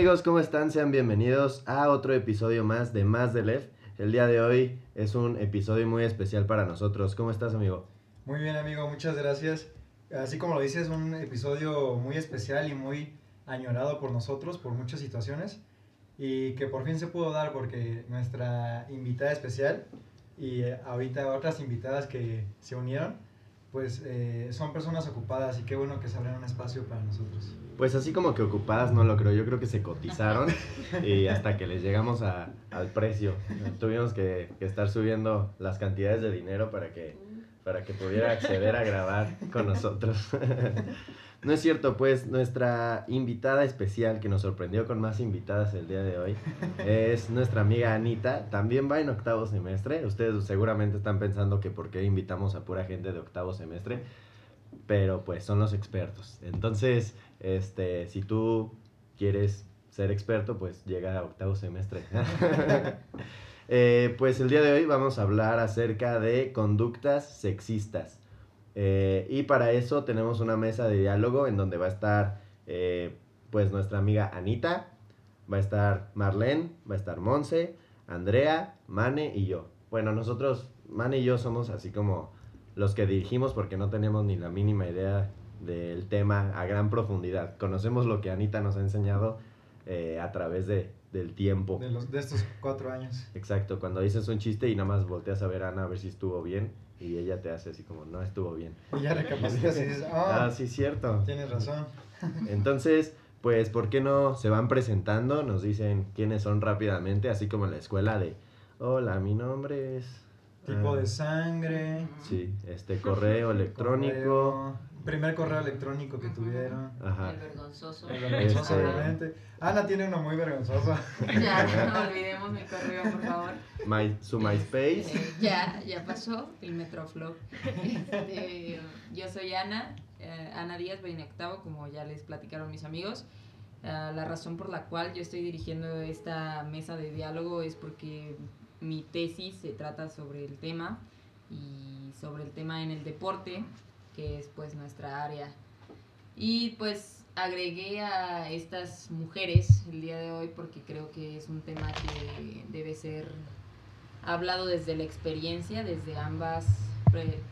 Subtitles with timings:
[0.00, 0.22] amigos?
[0.22, 0.72] ¿Cómo están?
[0.72, 3.66] Sean bienvenidos a otro episodio más de Más de Lef.
[3.98, 7.14] El día de hoy es un episodio muy especial para nosotros.
[7.14, 7.86] ¿Cómo estás, amigo?
[8.24, 9.68] Muy bien, amigo, muchas gracias.
[10.10, 13.12] Así como lo dices, un episodio muy especial y muy
[13.44, 15.60] añorado por nosotros, por muchas situaciones,
[16.16, 19.84] y que por fin se pudo dar porque nuestra invitada especial
[20.38, 23.16] y eh, ahorita otras invitadas que se unieron,
[23.70, 27.54] pues eh, son personas ocupadas y qué bueno que se abran un espacio para nosotros.
[27.80, 30.48] Pues así como que ocupadas no lo creo, yo creo que se cotizaron
[31.02, 33.32] y hasta que les llegamos a, al precio.
[33.78, 37.16] Tuvimos que, que estar subiendo las cantidades de dinero para que,
[37.64, 40.28] para que pudiera acceder a grabar con nosotros.
[41.42, 46.02] No es cierto, pues nuestra invitada especial que nos sorprendió con más invitadas el día
[46.02, 46.36] de hoy
[46.84, 48.50] es nuestra amiga Anita.
[48.50, 50.04] También va en octavo semestre.
[50.04, 54.02] Ustedes seguramente están pensando que por qué invitamos a pura gente de octavo semestre,
[54.86, 56.38] pero pues son los expertos.
[56.42, 58.72] Entonces, este, si tú
[59.18, 62.02] quieres ser experto, pues llega a octavo semestre.
[63.72, 68.18] Eh, pues el día de hoy vamos a hablar acerca de conductas sexistas.
[68.74, 73.16] Eh, y para eso tenemos una mesa de diálogo en donde va a estar eh,
[73.50, 74.88] pues nuestra amiga Anita,
[75.50, 77.76] va a estar Marlene, va a estar Monse,
[78.08, 79.68] Andrea, Mane y yo.
[79.88, 82.32] Bueno, nosotros, Mane y yo somos así como
[82.74, 87.56] los que dirigimos porque no tenemos ni la mínima idea del tema a gran profundidad.
[87.58, 89.38] Conocemos lo que Anita nos ha enseñado
[89.86, 91.78] eh, a través de, del tiempo.
[91.78, 93.26] De, los, de estos cuatro años.
[93.34, 95.98] Exacto, cuando dices un chiste y nada más volteas a ver a Ana a ver
[95.98, 98.74] si estuvo bien y ella te hace así como, no estuvo bien.
[98.96, 101.22] Y ya recapacitas y dices, ah, Ah, sí, cierto.
[101.24, 101.86] tienes razón.
[102.48, 105.42] Entonces, pues, ¿por qué no se van presentando?
[105.42, 108.34] Nos dicen quiénes son rápidamente, así como en la escuela de,
[108.78, 110.06] hola, mi nombre es...
[110.66, 112.08] Tipo ah, de sangre.
[112.28, 114.14] Sí, este, correo electrónico.
[114.14, 116.92] correo, primer correo electrónico que tuvieron.
[117.02, 117.30] Ajá.
[117.30, 118.08] El vergonzoso.
[118.10, 119.34] El vergonzoso, Este- obviamente.
[119.60, 120.96] Ana tiene uno muy vergonzoso.
[121.40, 123.50] Ya, no olvidemos mi correo, por favor.
[123.86, 125.00] My- su MySpace.
[125.14, 127.34] Eh, ya, ya pasó el Metroflow.
[127.82, 128.80] Este,
[129.12, 133.24] yo soy Ana, eh, Ana Díaz, voy en octavo, como ya les platicaron mis amigos.
[133.82, 138.36] Ah, la razón por la cual yo estoy dirigiendo esta mesa de diálogo es porque
[138.80, 140.98] mi tesis se trata sobre el tema
[141.50, 143.64] y sobre el tema en el deporte,
[144.14, 145.52] que es pues nuestra área.
[146.36, 151.60] Y pues agregué a estas mujeres el día de hoy porque creo que es un
[151.60, 153.30] tema que debe ser
[154.22, 156.66] hablado desde la experiencia, desde ambas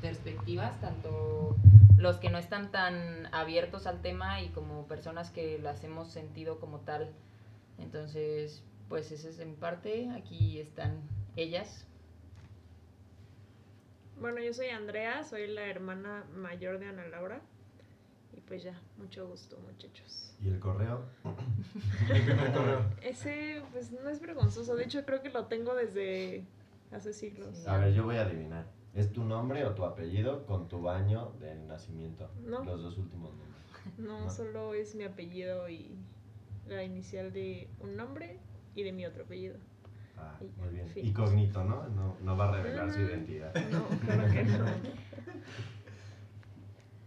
[0.01, 1.57] perspectivas, tanto
[1.97, 6.61] los que no están tan abiertos al tema y como personas que las hemos sentido
[6.61, 7.11] como tal.
[7.79, 11.03] Entonces, pues esa es en parte, aquí están
[11.43, 11.85] ellas.
[14.21, 17.41] Bueno, yo soy Andrea, soy la hermana mayor de Ana Laura.
[18.37, 20.35] Y pues ya, mucho gusto, muchachos.
[20.43, 21.05] ¿Y el correo?
[22.13, 22.85] El primer correo.
[23.03, 26.45] Ese, pues no es vergonzoso, de hecho creo que lo tengo desde
[26.93, 27.67] hace siglos.
[27.67, 28.67] A ver, yo voy a adivinar.
[28.95, 32.29] ¿Es tu nombre o tu apellido con tu año de nacimiento?
[32.45, 32.65] No.
[32.65, 33.49] Los dos últimos nombres.
[33.99, 34.31] No, No.
[34.31, 35.97] solo es mi apellido y
[36.67, 38.39] la inicial de un nombre
[38.75, 39.57] y de mi otro apellido.
[40.19, 40.89] Ah, Y muy bien.
[40.89, 41.07] fin.
[41.07, 41.89] Incógnito, ¿no?
[41.89, 43.03] No, no va a revelar su Mm.
[43.07, 43.55] identidad.
[43.71, 44.65] No, claro que no.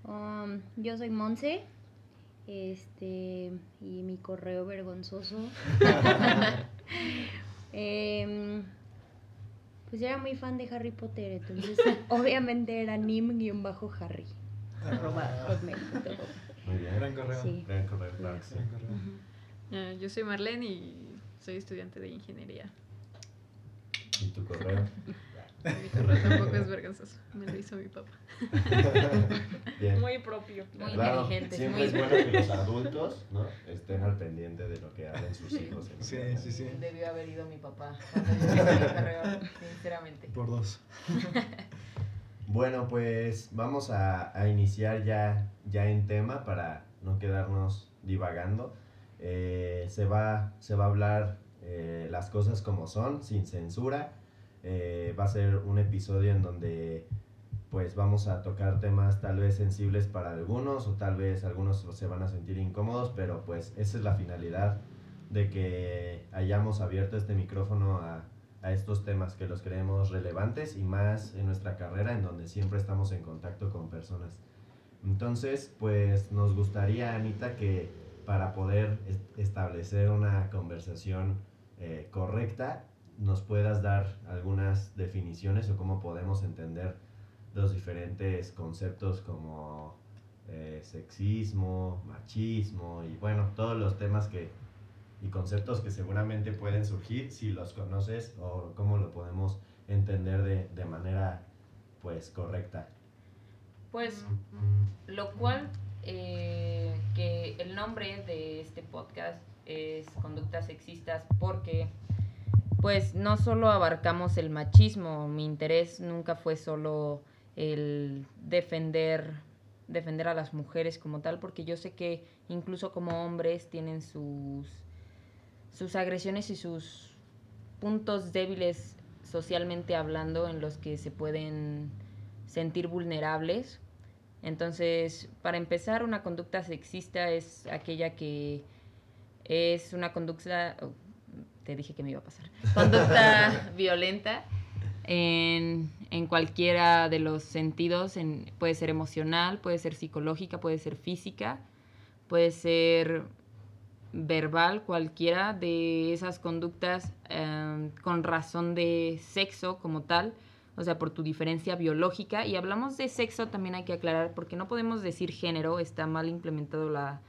[0.03, 1.61] Um, yo soy Monse.
[2.47, 3.51] Este,
[3.81, 5.37] y mi correo vergonzoso.
[7.73, 8.63] Em,
[9.89, 11.77] pues yo era muy fan de Harry Potter, entonces
[12.09, 14.25] obviamente era nim-harry.
[14.83, 16.25] Arroba hotmail.com.
[16.65, 16.95] Muy bien.
[16.95, 17.41] Gran correo.
[17.43, 17.63] Sí.
[17.67, 18.39] Gran correo, claro.
[18.51, 18.89] Gran correo.
[19.71, 22.69] Eh, yo soy Marlene y soy estudiante de ingeniería.
[24.21, 24.85] ¿Y tu correo?
[25.63, 28.09] Mi correo tampoco es vergonzoso, me lo hizo mi papá.
[29.79, 29.99] Bien.
[29.99, 30.65] Muy propio.
[30.79, 33.45] Muy Claro, inteligentes, siempre muy es bueno que los adultos ¿no?
[33.67, 35.89] estén al pendiente de lo que hacen sus hijos.
[35.91, 36.37] en Sí, casa.
[36.39, 36.67] sí, sí.
[36.79, 39.21] Debió haber ido mi papá cuando yo mi correo,
[39.73, 40.27] sinceramente.
[40.29, 40.79] Por dos.
[42.47, 48.75] Bueno, pues vamos a, a iniciar ya, ya en tema para no quedarnos divagando.
[49.19, 54.13] Eh, se, va, se va a hablar eh, las cosas como son, sin censura.
[54.63, 57.07] Eh, va a ser un episodio en donde
[57.69, 62.05] pues vamos a tocar temas tal vez sensibles para algunos o tal vez algunos se
[62.05, 64.81] van a sentir incómodos, pero pues esa es la finalidad
[65.29, 68.25] de que hayamos abierto este micrófono a,
[68.61, 72.77] a estos temas que los creemos relevantes y más en nuestra carrera en donde siempre
[72.77, 74.37] estamos en contacto con personas.
[75.03, 77.89] Entonces, pues nos gustaría, Anita, que
[78.25, 81.37] para poder est- establecer una conversación
[81.81, 82.85] eh, correcta,
[83.17, 86.95] nos puedas dar algunas definiciones o cómo podemos entender
[87.55, 89.97] los diferentes conceptos como
[90.47, 94.49] eh, sexismo, machismo y bueno, todos los temas que,
[95.21, 100.69] y conceptos que seguramente pueden surgir si los conoces o cómo lo podemos entender de,
[100.69, 101.47] de manera
[102.01, 102.89] pues correcta.
[103.91, 104.25] Pues,
[105.07, 105.69] lo cual,
[106.03, 111.87] eh, que el nombre de este podcast es Conductas Sexistas porque,
[112.81, 117.21] pues, no solo abarcamos el machismo, mi interés nunca fue solo
[117.55, 119.33] el defender,
[119.87, 124.67] defender a las mujeres como tal, porque yo sé que incluso como hombres tienen sus,
[125.71, 127.11] sus agresiones y sus
[127.79, 131.91] puntos débiles socialmente hablando en los que se pueden
[132.45, 133.79] sentir vulnerables.
[134.43, 138.63] Entonces, para empezar, una conducta sexista es aquella que
[139.45, 140.91] es una conducta, oh,
[141.63, 144.45] te dije que me iba a pasar, conducta violenta
[145.03, 150.95] en, en, cualquiera de los sentidos, en, puede ser emocional, puede ser psicológica, puede ser
[150.95, 151.59] física,
[152.27, 153.23] puede ser
[154.13, 160.33] verbal, cualquiera de esas conductas eh, con razón de sexo como tal,
[160.75, 162.45] o sea, por tu diferencia biológica.
[162.45, 166.27] Y hablamos de sexo, también hay que aclarar, porque no podemos decir género, está mal
[166.27, 167.21] implementado la,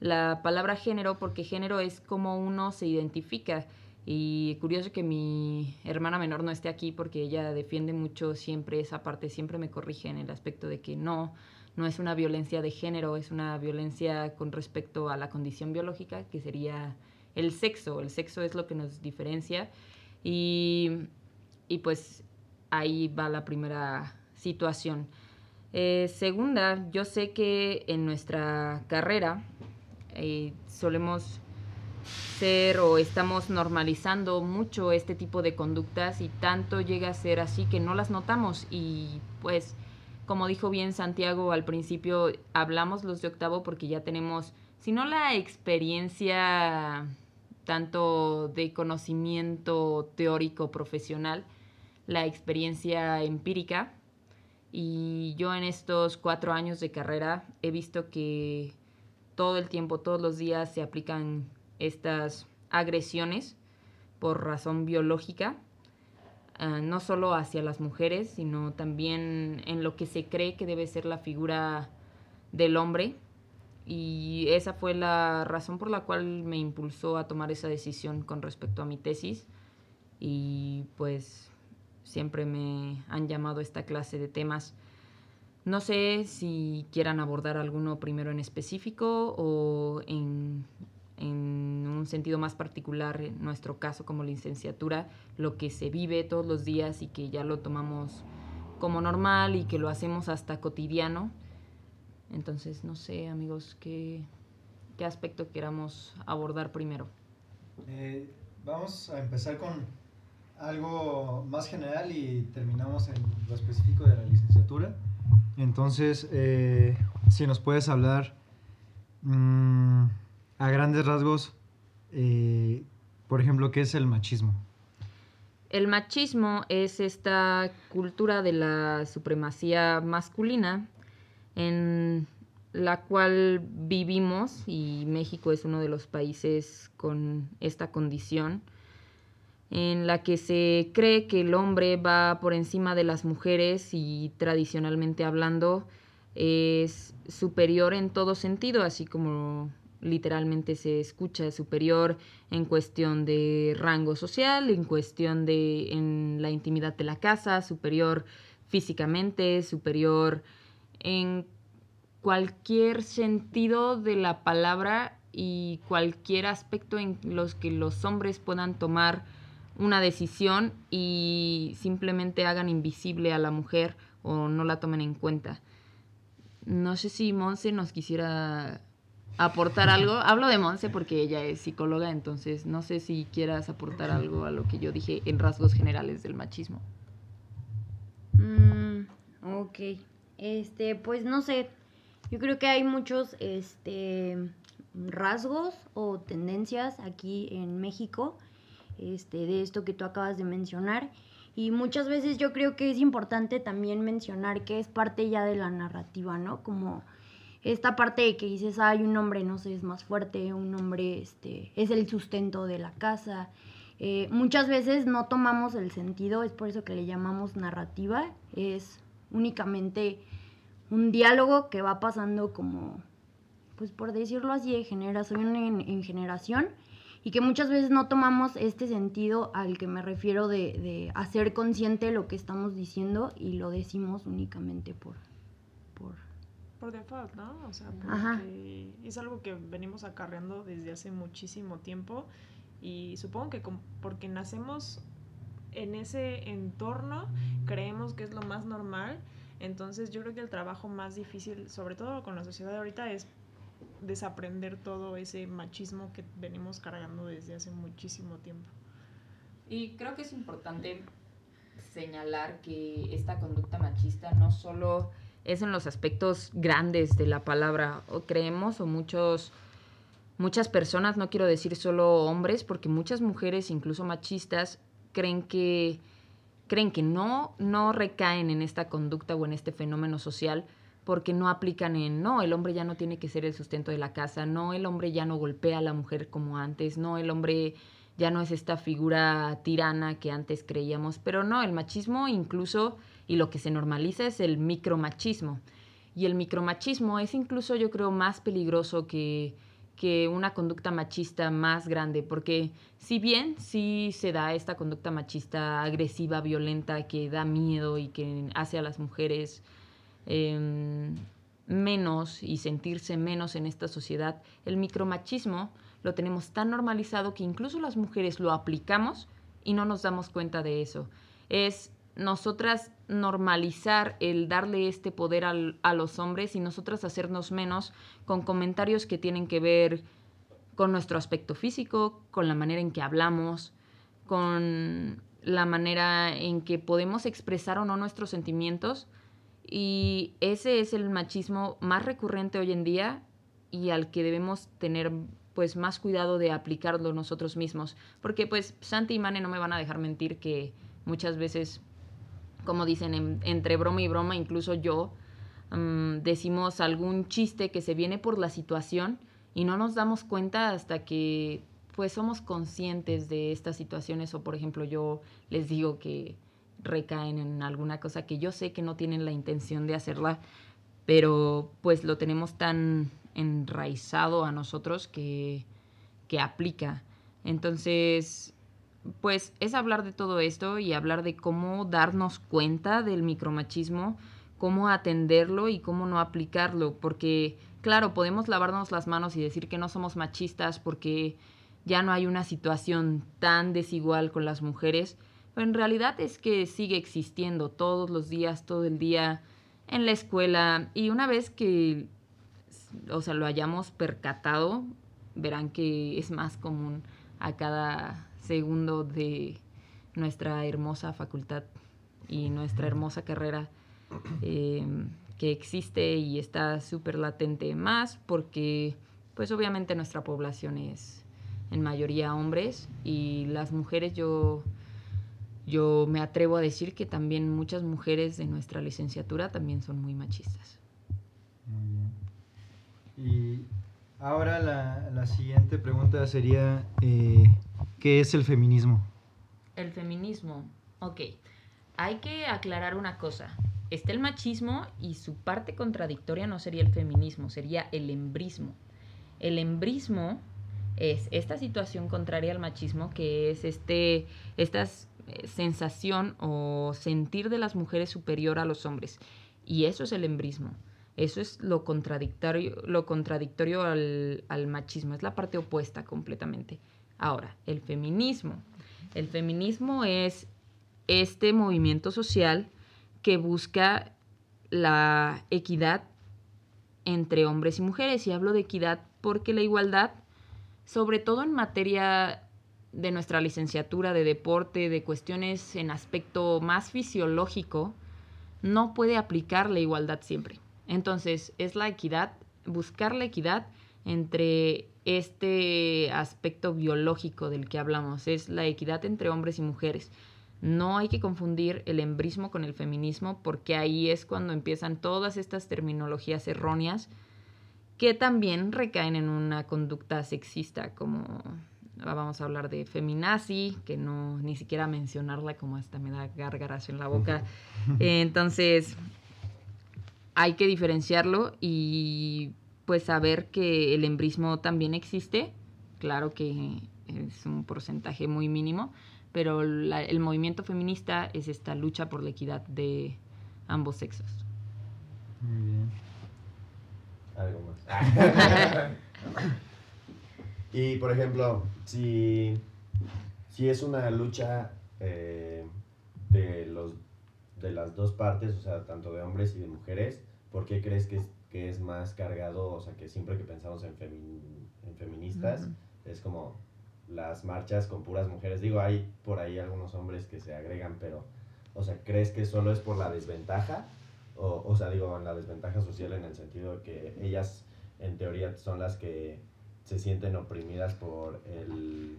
[0.00, 3.66] la palabra género, porque género es como uno se identifica.
[4.06, 9.02] Y curioso que mi hermana menor no esté aquí porque ella defiende mucho siempre esa
[9.02, 11.34] parte, siempre me corrige en el aspecto de que no,
[11.76, 16.24] no es una violencia de género, es una violencia con respecto a la condición biológica,
[16.24, 16.96] que sería
[17.34, 18.00] el sexo.
[18.00, 19.68] El sexo es lo que nos diferencia.
[20.24, 20.90] Y,
[21.68, 22.24] y pues
[22.70, 25.06] ahí va la primera situación.
[25.72, 29.44] Eh, segunda, yo sé que en nuestra carrera
[30.18, 31.40] eh, solemos
[32.38, 37.66] ser o estamos normalizando mucho este tipo de conductas y tanto llega a ser así
[37.66, 38.66] que no las notamos.
[38.70, 39.74] Y pues
[40.26, 45.04] como dijo bien Santiago al principio hablamos los de octavo porque ya tenemos si no
[45.04, 47.06] la experiencia
[47.64, 51.44] tanto de conocimiento teórico profesional
[52.08, 53.92] la experiencia empírica.
[54.72, 58.74] Y yo en estos cuatro años de carrera he visto que
[59.38, 61.48] todo el tiempo, todos los días se aplican
[61.78, 63.56] estas agresiones
[64.18, 65.54] por razón biológica,
[66.60, 70.88] uh, no solo hacia las mujeres, sino también en lo que se cree que debe
[70.88, 71.88] ser la figura
[72.50, 73.14] del hombre.
[73.86, 78.42] Y esa fue la razón por la cual me impulsó a tomar esa decisión con
[78.42, 79.46] respecto a mi tesis.
[80.18, 81.48] Y pues
[82.02, 84.74] siempre me han llamado esta clase de temas.
[85.68, 90.64] No sé si quieran abordar alguno primero en específico o en,
[91.18, 96.46] en, un sentido más particular, en nuestro caso como licenciatura, lo que se vive todos
[96.46, 98.24] los días y que ya lo tomamos
[98.78, 101.30] como normal y que lo hacemos hasta cotidiano.
[102.32, 104.24] Entonces, no sé, amigos, qué,
[104.96, 107.08] qué aspecto queramos abordar primero.
[107.88, 108.26] Eh,
[108.64, 109.84] vamos a empezar con
[110.58, 113.16] algo más general y terminamos en
[113.46, 114.96] lo específico de la licenciatura.
[115.58, 116.96] Entonces, eh,
[117.30, 118.36] si nos puedes hablar
[119.22, 120.04] mmm,
[120.58, 121.52] a grandes rasgos,
[122.12, 122.84] eh,
[123.26, 124.54] por ejemplo, ¿qué es el machismo?
[125.70, 130.86] El machismo es esta cultura de la supremacía masculina
[131.56, 132.28] en
[132.72, 138.62] la cual vivimos y México es uno de los países con esta condición
[139.70, 144.32] en la que se cree que el hombre va por encima de las mujeres y
[144.38, 145.86] tradicionalmente hablando
[146.34, 149.70] es superior en todo sentido, así como
[150.00, 152.16] literalmente se escucha superior
[152.50, 158.24] en cuestión de rango social, en cuestión de en la intimidad de la casa, superior
[158.68, 160.42] físicamente, superior
[161.00, 161.46] en
[162.20, 169.24] cualquier sentido de la palabra y cualquier aspecto en los que los hombres puedan tomar
[169.78, 175.60] una decisión y simplemente hagan invisible a la mujer o no la tomen en cuenta.
[176.66, 178.80] No sé si Monse nos quisiera
[179.38, 180.12] aportar algo.
[180.12, 184.50] Hablo de Monse porque ella es psicóloga, entonces no sé si quieras aportar algo a
[184.50, 186.82] lo que yo dije en rasgos generales del machismo.
[188.32, 189.06] Mm,
[189.42, 189.78] ok.
[190.36, 191.70] Este, pues no sé.
[192.30, 194.36] Yo creo que hay muchos este,
[194.94, 198.36] rasgos o tendencias aquí en México
[198.98, 201.10] este, de esto que tú acabas de mencionar.
[201.54, 205.56] Y muchas veces yo creo que es importante también mencionar que es parte ya de
[205.56, 206.62] la narrativa, ¿no?
[206.62, 207.02] Como
[207.62, 211.20] esta parte de que dices, ay, un hombre, no sé, es más fuerte, un hombre
[211.20, 213.50] este, es el sustento de la casa.
[213.98, 219.00] Eh, muchas veces no tomamos el sentido, es por eso que le llamamos narrativa, es
[219.32, 220.20] únicamente
[220.90, 223.02] un diálogo que va pasando como,
[223.76, 226.68] pues por decirlo así, de generación en, en generación
[227.28, 231.52] y que muchas veces no tomamos este sentido al que me refiero de, de hacer
[231.52, 235.16] consciente lo que estamos diciendo y lo decimos únicamente por...
[235.92, 236.14] por
[236.80, 237.52] Por default, ¿no?
[237.68, 238.36] O sea, Ajá.
[238.38, 242.24] porque es algo que venimos acarreando desde hace muchísimo tiempo
[242.80, 243.62] y supongo que
[244.00, 245.02] porque nacemos
[245.72, 247.28] en ese entorno,
[247.66, 249.20] creemos que es lo más normal,
[249.60, 253.12] entonces yo creo que el trabajo más difícil, sobre todo con la sociedad de ahorita,
[253.12, 253.26] es
[254.00, 258.70] desaprender todo ese machismo que venimos cargando desde hace muchísimo tiempo.
[259.68, 261.02] Y creo que es importante
[261.92, 265.10] señalar que esta conducta machista no solo
[265.44, 269.52] es en los aspectos grandes de la palabra, o creemos, o muchos,
[270.36, 274.78] muchas personas, no quiero decir solo hombres, porque muchas mujeres, incluso machistas,
[275.12, 276.00] creen que,
[276.66, 280.66] creen que no, no recaen en esta conducta o en este fenómeno social
[281.08, 283.96] porque no aplican en, no, el hombre ya no tiene que ser el sustento de
[283.96, 287.30] la casa, no, el hombre ya no golpea a la mujer como antes, no, el
[287.30, 287.76] hombre
[288.18, 293.36] ya no es esta figura tirana que antes creíamos, pero no, el machismo incluso, y
[293.36, 295.60] lo que se normaliza es el micromachismo.
[296.14, 299.54] Y el micromachismo es incluso, yo creo, más peligroso que,
[299.96, 305.82] que una conducta machista más grande, porque si bien sí se da esta conducta machista
[305.82, 309.62] agresiva, violenta, que da miedo y que hace a las mujeres
[310.28, 311.10] eh,
[311.66, 315.70] menos y sentirse menos en esta sociedad, el micromachismo
[316.02, 319.26] lo tenemos tan normalizado que incluso las mujeres lo aplicamos
[319.64, 321.08] y no nos damos cuenta de eso.
[321.48, 327.92] Es nosotras normalizar el darle este poder a los hombres y nosotras hacernos menos
[328.24, 330.02] con comentarios que tienen que ver
[330.74, 333.72] con nuestro aspecto físico, con la manera en que hablamos,
[334.26, 339.06] con la manera en que podemos expresar o no nuestros sentimientos.
[339.70, 343.22] Y ese es el machismo más recurrente hoy en día
[343.70, 345.12] y al que debemos tener
[345.54, 347.96] pues más cuidado de aplicarlo nosotros mismos.
[348.22, 350.72] Porque pues Santi y Mane no me van a dejar mentir que
[351.04, 351.80] muchas veces,
[352.64, 355.12] como dicen, en- entre broma y broma, incluso yo,
[355.70, 359.18] mm, decimos algún chiste que se viene por la situación
[359.52, 361.62] y no nos damos cuenta hasta que
[361.96, 365.20] pues somos conscientes de estas situaciones o por ejemplo yo
[365.50, 366.36] les digo que
[366.82, 370.38] recaen en alguna cosa que yo sé que no tienen la intención de hacerla,
[371.06, 375.64] pero pues lo tenemos tan enraizado a nosotros que,
[376.28, 377.02] que aplica.
[377.44, 378.54] Entonces,
[379.20, 384.18] pues es hablar de todo esto y hablar de cómo darnos cuenta del micromachismo,
[384.58, 389.78] cómo atenderlo y cómo no aplicarlo, porque claro, podemos lavarnos las manos y decir que
[389.78, 391.36] no somos machistas porque
[391.84, 395.16] ya no hay una situación tan desigual con las mujeres,
[395.60, 399.42] en realidad es que sigue existiendo todos los días, todo el día,
[399.86, 402.06] en la escuela, y una vez que,
[403.10, 404.84] o sea, lo hayamos percatado,
[405.34, 407.02] verán que es más común
[407.38, 409.56] a cada segundo de
[410.14, 411.64] nuestra hermosa facultad
[412.28, 413.68] y nuestra hermosa carrera
[414.42, 414.84] eh,
[415.38, 418.96] que existe y está súper latente más porque
[419.34, 421.22] pues obviamente nuestra población es
[421.70, 424.64] en mayoría hombres y las mujeres yo
[425.68, 430.14] yo me atrevo a decir que también muchas mujeres de nuestra licenciatura también son muy
[430.14, 430.78] machistas.
[431.66, 432.12] Muy bien.
[433.16, 433.66] Y
[434.18, 437.44] ahora la, la siguiente pregunta sería, eh,
[438.00, 439.04] ¿qué es el feminismo?
[439.76, 440.64] El feminismo,
[441.00, 441.20] ok.
[441.96, 443.54] Hay que aclarar una cosa.
[443.90, 448.74] Está el machismo y su parte contradictoria no sería el feminismo, sería el embrismo.
[449.40, 450.40] El embrismo
[450.96, 454.86] es esta situación contraria al machismo que es este, esta eh,
[455.44, 459.18] sensación o sentir de las mujeres superior a los hombres.
[459.64, 460.72] Y eso es el embrismo.
[461.16, 465.14] Eso es lo contradictorio, lo contradictorio al machismo.
[465.14, 466.78] Es la parte opuesta completamente.
[467.18, 468.62] Ahora, el feminismo.
[469.14, 470.46] El feminismo es
[471.08, 472.70] este movimiento social
[473.22, 474.12] que busca
[474.70, 476.04] la equidad
[477.04, 478.26] entre hombres y mujeres.
[478.26, 480.12] Y hablo de equidad porque la igualdad,
[480.84, 482.47] sobre todo en materia
[482.92, 487.94] de nuestra licenciatura de deporte, de cuestiones en aspecto más fisiológico,
[488.62, 490.58] no puede aplicar la igualdad siempre.
[490.86, 492.32] Entonces, es la equidad,
[492.64, 493.66] buscar la equidad
[494.04, 500.10] entre este aspecto biológico del que hablamos, es la equidad entre hombres y mujeres.
[500.60, 505.36] No hay que confundir el embrismo con el feminismo porque ahí es cuando empiezan todas
[505.36, 507.08] estas terminologías erróneas
[507.96, 511.42] que también recaen en una conducta sexista como
[512.04, 516.88] vamos a hablar de feminazi, que no ni siquiera mencionarla como hasta me da gárgaras
[516.88, 517.42] en la boca.
[518.00, 518.96] Entonces,
[520.34, 522.52] hay que diferenciarlo y
[522.84, 525.52] pues saber que el embrismo también existe.
[525.98, 528.92] Claro que es un porcentaje muy mínimo,
[529.32, 533.16] pero la- el movimiento feminista es esta lucha por la equidad de
[533.66, 534.26] ambos sexos.
[535.40, 535.90] Muy bien.
[537.36, 538.92] Algo más.
[540.72, 542.60] y por ejemplo, si,
[543.50, 545.64] si es una lucha eh,
[546.30, 546.92] de, los,
[547.60, 550.20] de las dos partes, o sea, tanto de hombres y de mujeres,
[550.50, 552.72] ¿por qué crees que es, que es más cargado?
[552.72, 555.68] O sea, que siempre que pensamos en, femin- en feministas,
[556.04, 556.56] es como
[557.08, 558.60] las marchas con puras mujeres.
[558.60, 561.24] Digo, hay por ahí algunos hombres que se agregan, pero,
[561.74, 563.86] o sea, ¿crees que solo es por la desventaja?
[564.36, 567.64] O, o sea, digo, en la desventaja social en el sentido de que ellas,
[567.98, 569.40] en teoría, son las que
[569.88, 572.18] se sienten oprimidas por el,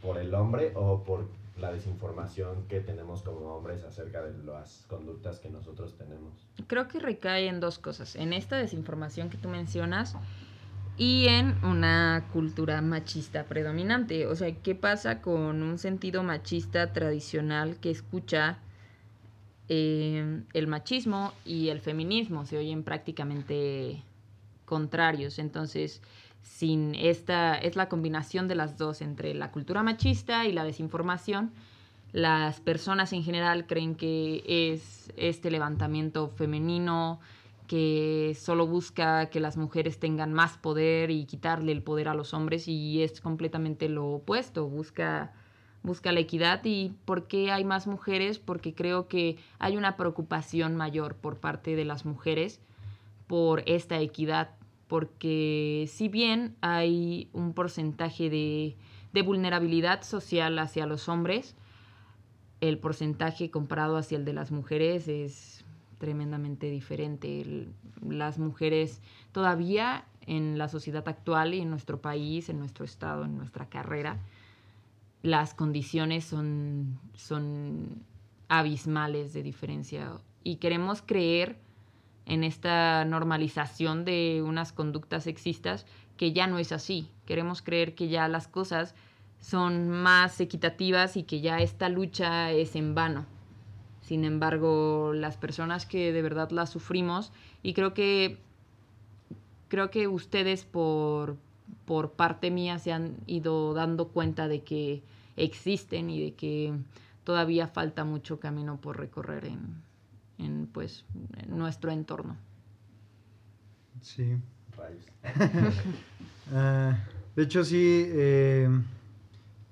[0.00, 1.28] por el hombre o por
[1.60, 6.32] la desinformación que tenemos como hombres acerca de las conductas que nosotros tenemos.
[6.66, 10.16] Creo que recae en dos cosas, en esta desinformación que tú mencionas
[10.96, 14.26] y en una cultura machista predominante.
[14.26, 18.60] O sea, ¿qué pasa con un sentido machista tradicional que escucha
[19.68, 22.46] eh, el machismo y el feminismo?
[22.46, 24.02] Se oyen prácticamente
[24.64, 25.38] contrarios.
[25.38, 26.02] Entonces,
[26.42, 31.52] sin esta, es la combinación de las dos, entre la cultura machista y la desinformación.
[32.12, 37.20] Las personas en general creen que es este levantamiento femenino
[37.66, 42.32] que solo busca que las mujeres tengan más poder y quitarle el poder a los
[42.32, 45.34] hombres y es completamente lo opuesto, busca
[45.82, 48.38] busca la equidad y ¿por qué hay más mujeres?
[48.38, 52.60] Porque creo que hay una preocupación mayor por parte de las mujeres
[53.26, 54.50] por esta equidad,
[54.88, 58.76] porque si bien hay un porcentaje de,
[59.12, 61.54] de vulnerabilidad social hacia los hombres,
[62.60, 65.64] el porcentaje comparado hacia el de las mujeres es
[65.98, 67.68] tremendamente diferente.
[68.06, 69.00] Las mujeres
[69.32, 74.18] todavía en la sociedad actual y en nuestro país, en nuestro estado, en nuestra carrera,
[75.22, 78.04] las condiciones son, son
[78.48, 80.12] abismales de diferencia
[80.44, 81.58] y queremos creer
[82.28, 85.86] en esta normalización de unas conductas sexistas
[86.16, 87.10] que ya no es así.
[87.24, 88.94] Queremos creer que ya las cosas
[89.40, 93.24] son más equitativas y que ya esta lucha es en vano.
[94.02, 98.38] Sin embargo, las personas que de verdad la sufrimos, y creo que
[99.68, 101.36] creo que ustedes por,
[101.84, 105.02] por parte mía se han ido dando cuenta de que
[105.36, 106.74] existen y de que
[107.24, 109.44] todavía falta mucho camino por recorrer
[110.72, 111.04] pues,
[111.36, 112.36] en nuestro entorno.
[114.02, 114.36] Sí.
[116.50, 116.96] Ah,
[117.36, 117.76] de hecho, sí,
[118.06, 118.70] eh,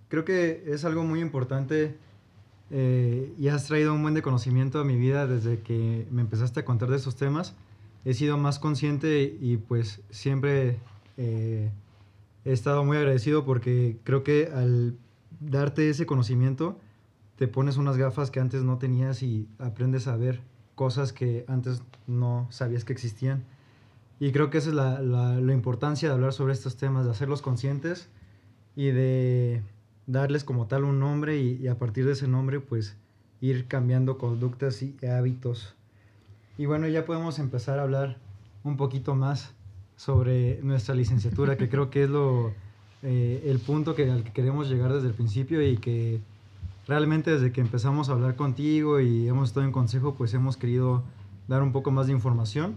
[0.09, 1.97] creo que es algo muy importante
[2.71, 6.61] eh, y has traído un buen de conocimiento a mi vida desde que me empezaste
[6.61, 7.55] a contar de esos temas.
[8.05, 10.79] He sido más consciente y pues siempre
[11.17, 11.71] eh,
[12.45, 14.97] he estado muy agradecido porque creo que al
[15.41, 16.79] darte ese conocimiento
[17.37, 20.41] te pones unas gafas que antes no tenías y aprendes a ver
[20.77, 23.43] cosas que antes no sabías que existían.
[24.21, 27.11] Y creo que esa es la, la- la importancia de hablar sobre estos temas, de
[27.11, 28.09] hacerlos conscientes
[28.77, 29.63] y de
[30.07, 32.97] darles como tal un nombre y, y a partir de ese nombre pues
[33.41, 35.75] ir cambiando conductas y hábitos.
[36.57, 38.17] Y bueno, ya podemos empezar a hablar
[38.65, 39.53] un poquito más
[39.97, 42.53] sobre nuestra licenciatura, que creo que es lo,
[43.03, 46.21] eh, el punto que, al que queremos llegar desde el principio y que
[46.87, 51.03] realmente desde que empezamos a hablar contigo y hemos estado en consejo, pues hemos querido
[51.49, 52.75] dar un poco más de información.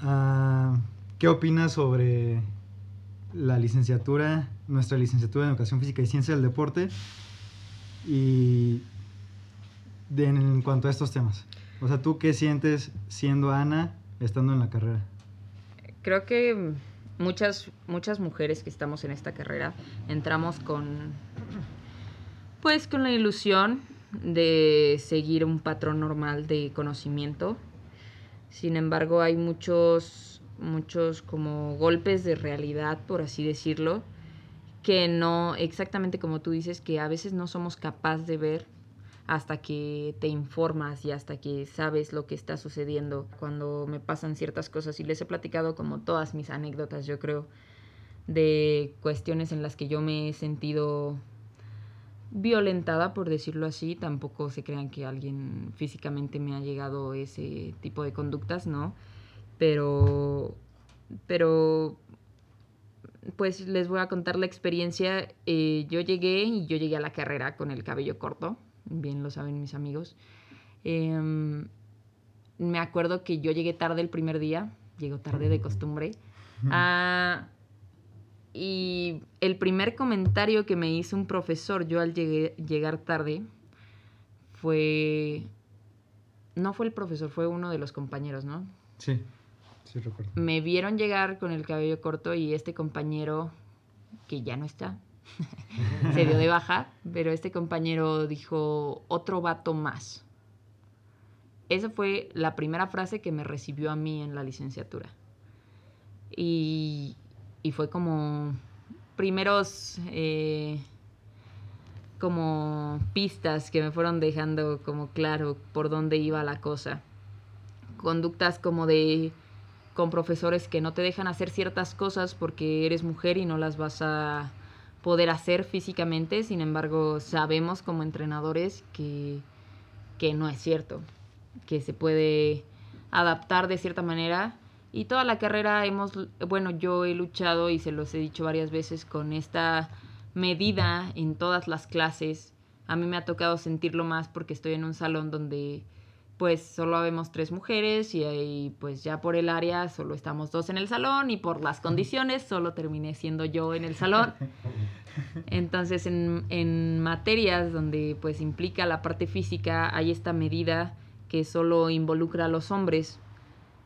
[0.00, 0.76] Ah,
[1.18, 2.40] ¿Qué opinas sobre
[3.34, 6.88] la licenciatura, nuestra licenciatura en Educación Física y Ciencia del Deporte?
[8.06, 8.82] Y
[10.10, 11.44] de- en cuanto a estos temas.
[11.80, 15.00] O sea, ¿tú qué sientes siendo Ana estando en la carrera?
[16.02, 16.72] Creo que
[17.18, 19.74] muchas, muchas mujeres que estamos en esta carrera
[20.08, 21.12] entramos con,
[22.60, 27.56] pues, con la ilusión de seguir un patrón normal de conocimiento.
[28.50, 34.02] Sin embargo, hay muchos, muchos como golpes de realidad, por así decirlo,
[34.82, 38.66] que no, exactamente como tú dices, que a veces no somos capaces de ver
[39.26, 44.36] hasta que te informas y hasta que sabes lo que está sucediendo cuando me pasan
[44.36, 44.98] ciertas cosas.
[45.00, 47.46] Y les he platicado como todas mis anécdotas, yo creo,
[48.26, 51.18] de cuestiones en las que yo me he sentido
[52.30, 53.96] violentada, por decirlo así.
[53.96, 58.94] Tampoco se crean que alguien físicamente me ha llegado ese tipo de conductas, ¿no?
[59.58, 60.54] Pero,
[61.26, 61.96] pero,
[63.36, 65.28] pues les voy a contar la experiencia.
[65.46, 69.30] Eh, yo llegué y yo llegué a la carrera con el cabello corto, bien lo
[69.30, 70.16] saben mis amigos.
[70.84, 71.68] Em,
[72.58, 76.12] me acuerdo que yo llegué tarde el primer día, llego tarde de costumbre,
[76.70, 77.48] a,
[78.52, 83.42] Y el primer comentario que me hizo un profesor yo al llegué- llegar tarde
[84.54, 85.42] fue...
[86.54, 88.66] No fue el profesor, fue uno de los compañeros, ¿no?
[88.98, 89.20] Sí,
[89.84, 90.32] sí recuerdo.
[90.34, 93.52] Me vieron llegar con el cabello corto y este compañero,
[94.26, 94.98] que ya no está,
[96.14, 100.24] se dio de baja, pero este compañero dijo, otro vato más.
[101.68, 105.10] Esa fue la primera frase que me recibió a mí en la licenciatura.
[106.34, 107.14] Y,
[107.62, 108.54] y fue como
[109.16, 110.78] primeros eh,
[112.18, 117.00] como pistas que me fueron dejando como claro por dónde iba la cosa.
[117.96, 119.32] Conductas como de
[119.94, 123.76] con profesores que no te dejan hacer ciertas cosas porque eres mujer y no las
[123.76, 124.52] vas a
[125.02, 129.40] poder hacer físicamente, sin embargo sabemos como entrenadores que,
[130.18, 131.00] que no es cierto,
[131.66, 132.62] que se puede
[133.10, 134.54] adaptar de cierta manera
[134.98, 138.72] y toda la carrera hemos, bueno, yo he luchado y se los he dicho varias
[138.72, 139.90] veces con esta
[140.34, 142.52] medida en todas las clases.
[142.88, 145.84] A mí me ha tocado sentirlo más porque estoy en un salón donde
[146.36, 150.68] pues solo habemos tres mujeres y ahí pues ya por el área solo estamos dos
[150.68, 154.34] en el salón y por las condiciones solo terminé siendo yo en el salón.
[155.46, 160.96] Entonces en, en materias donde pues implica la parte física hay esta medida
[161.28, 163.20] que solo involucra a los hombres.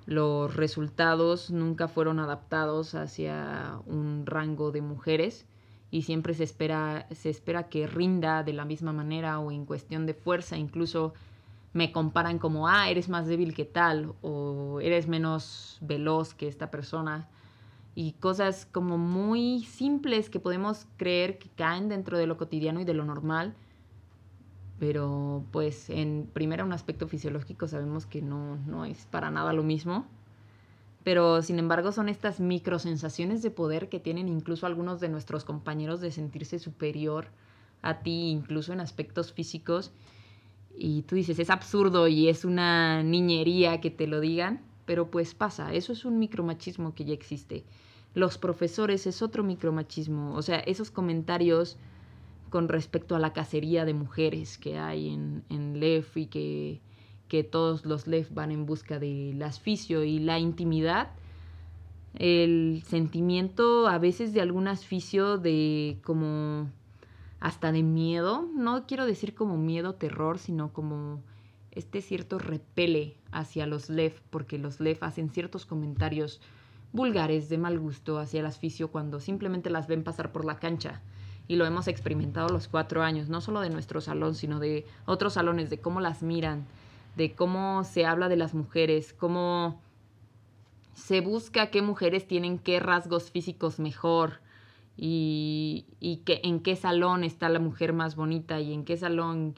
[0.06, 5.46] Los resultados nunca fueron adaptados hacia un rango de mujeres
[5.90, 10.06] y siempre se espera, se espera que rinda de la misma manera o en cuestión
[10.06, 11.14] de fuerza, incluso
[11.72, 16.70] me comparan como, ah, eres más débil que tal o eres menos veloz que esta
[16.70, 17.28] persona
[17.94, 22.84] y cosas como muy simples que podemos creer que caen dentro de lo cotidiano y
[22.84, 23.54] de lo normal,
[24.82, 29.62] pero pues en primera un aspecto fisiológico sabemos que no, no es para nada lo
[29.62, 30.08] mismo.
[31.04, 36.00] Pero sin embargo son estas microsensaciones de poder que tienen incluso algunos de nuestros compañeros
[36.00, 37.28] de sentirse superior
[37.80, 39.92] a ti, incluso en aspectos físicos.
[40.76, 45.32] Y tú dices, es absurdo y es una niñería que te lo digan, pero pues
[45.32, 47.64] pasa, eso es un micromachismo que ya existe.
[48.14, 51.78] Los profesores es otro micromachismo, o sea, esos comentarios
[52.52, 56.82] con respecto a la cacería de mujeres que hay en, en LEF y que,
[57.26, 61.12] que todos los LEF van en busca del asfixio y la intimidad,
[62.18, 66.70] el sentimiento a veces de algún asfixio de como
[67.40, 71.22] hasta de miedo, no quiero decir como miedo, terror, sino como
[71.70, 76.42] este cierto repele hacia los LEF, porque los LEF hacen ciertos comentarios
[76.92, 81.00] vulgares de mal gusto hacia el asfixio cuando simplemente las ven pasar por la cancha.
[81.52, 85.34] Y lo hemos experimentado los cuatro años, no solo de nuestro salón, sino de otros
[85.34, 86.64] salones, de cómo las miran,
[87.14, 89.78] de cómo se habla de las mujeres, cómo
[90.94, 94.40] se busca qué mujeres tienen qué rasgos físicos mejor
[94.96, 99.54] y, y que, en qué salón está la mujer más bonita y en qué salón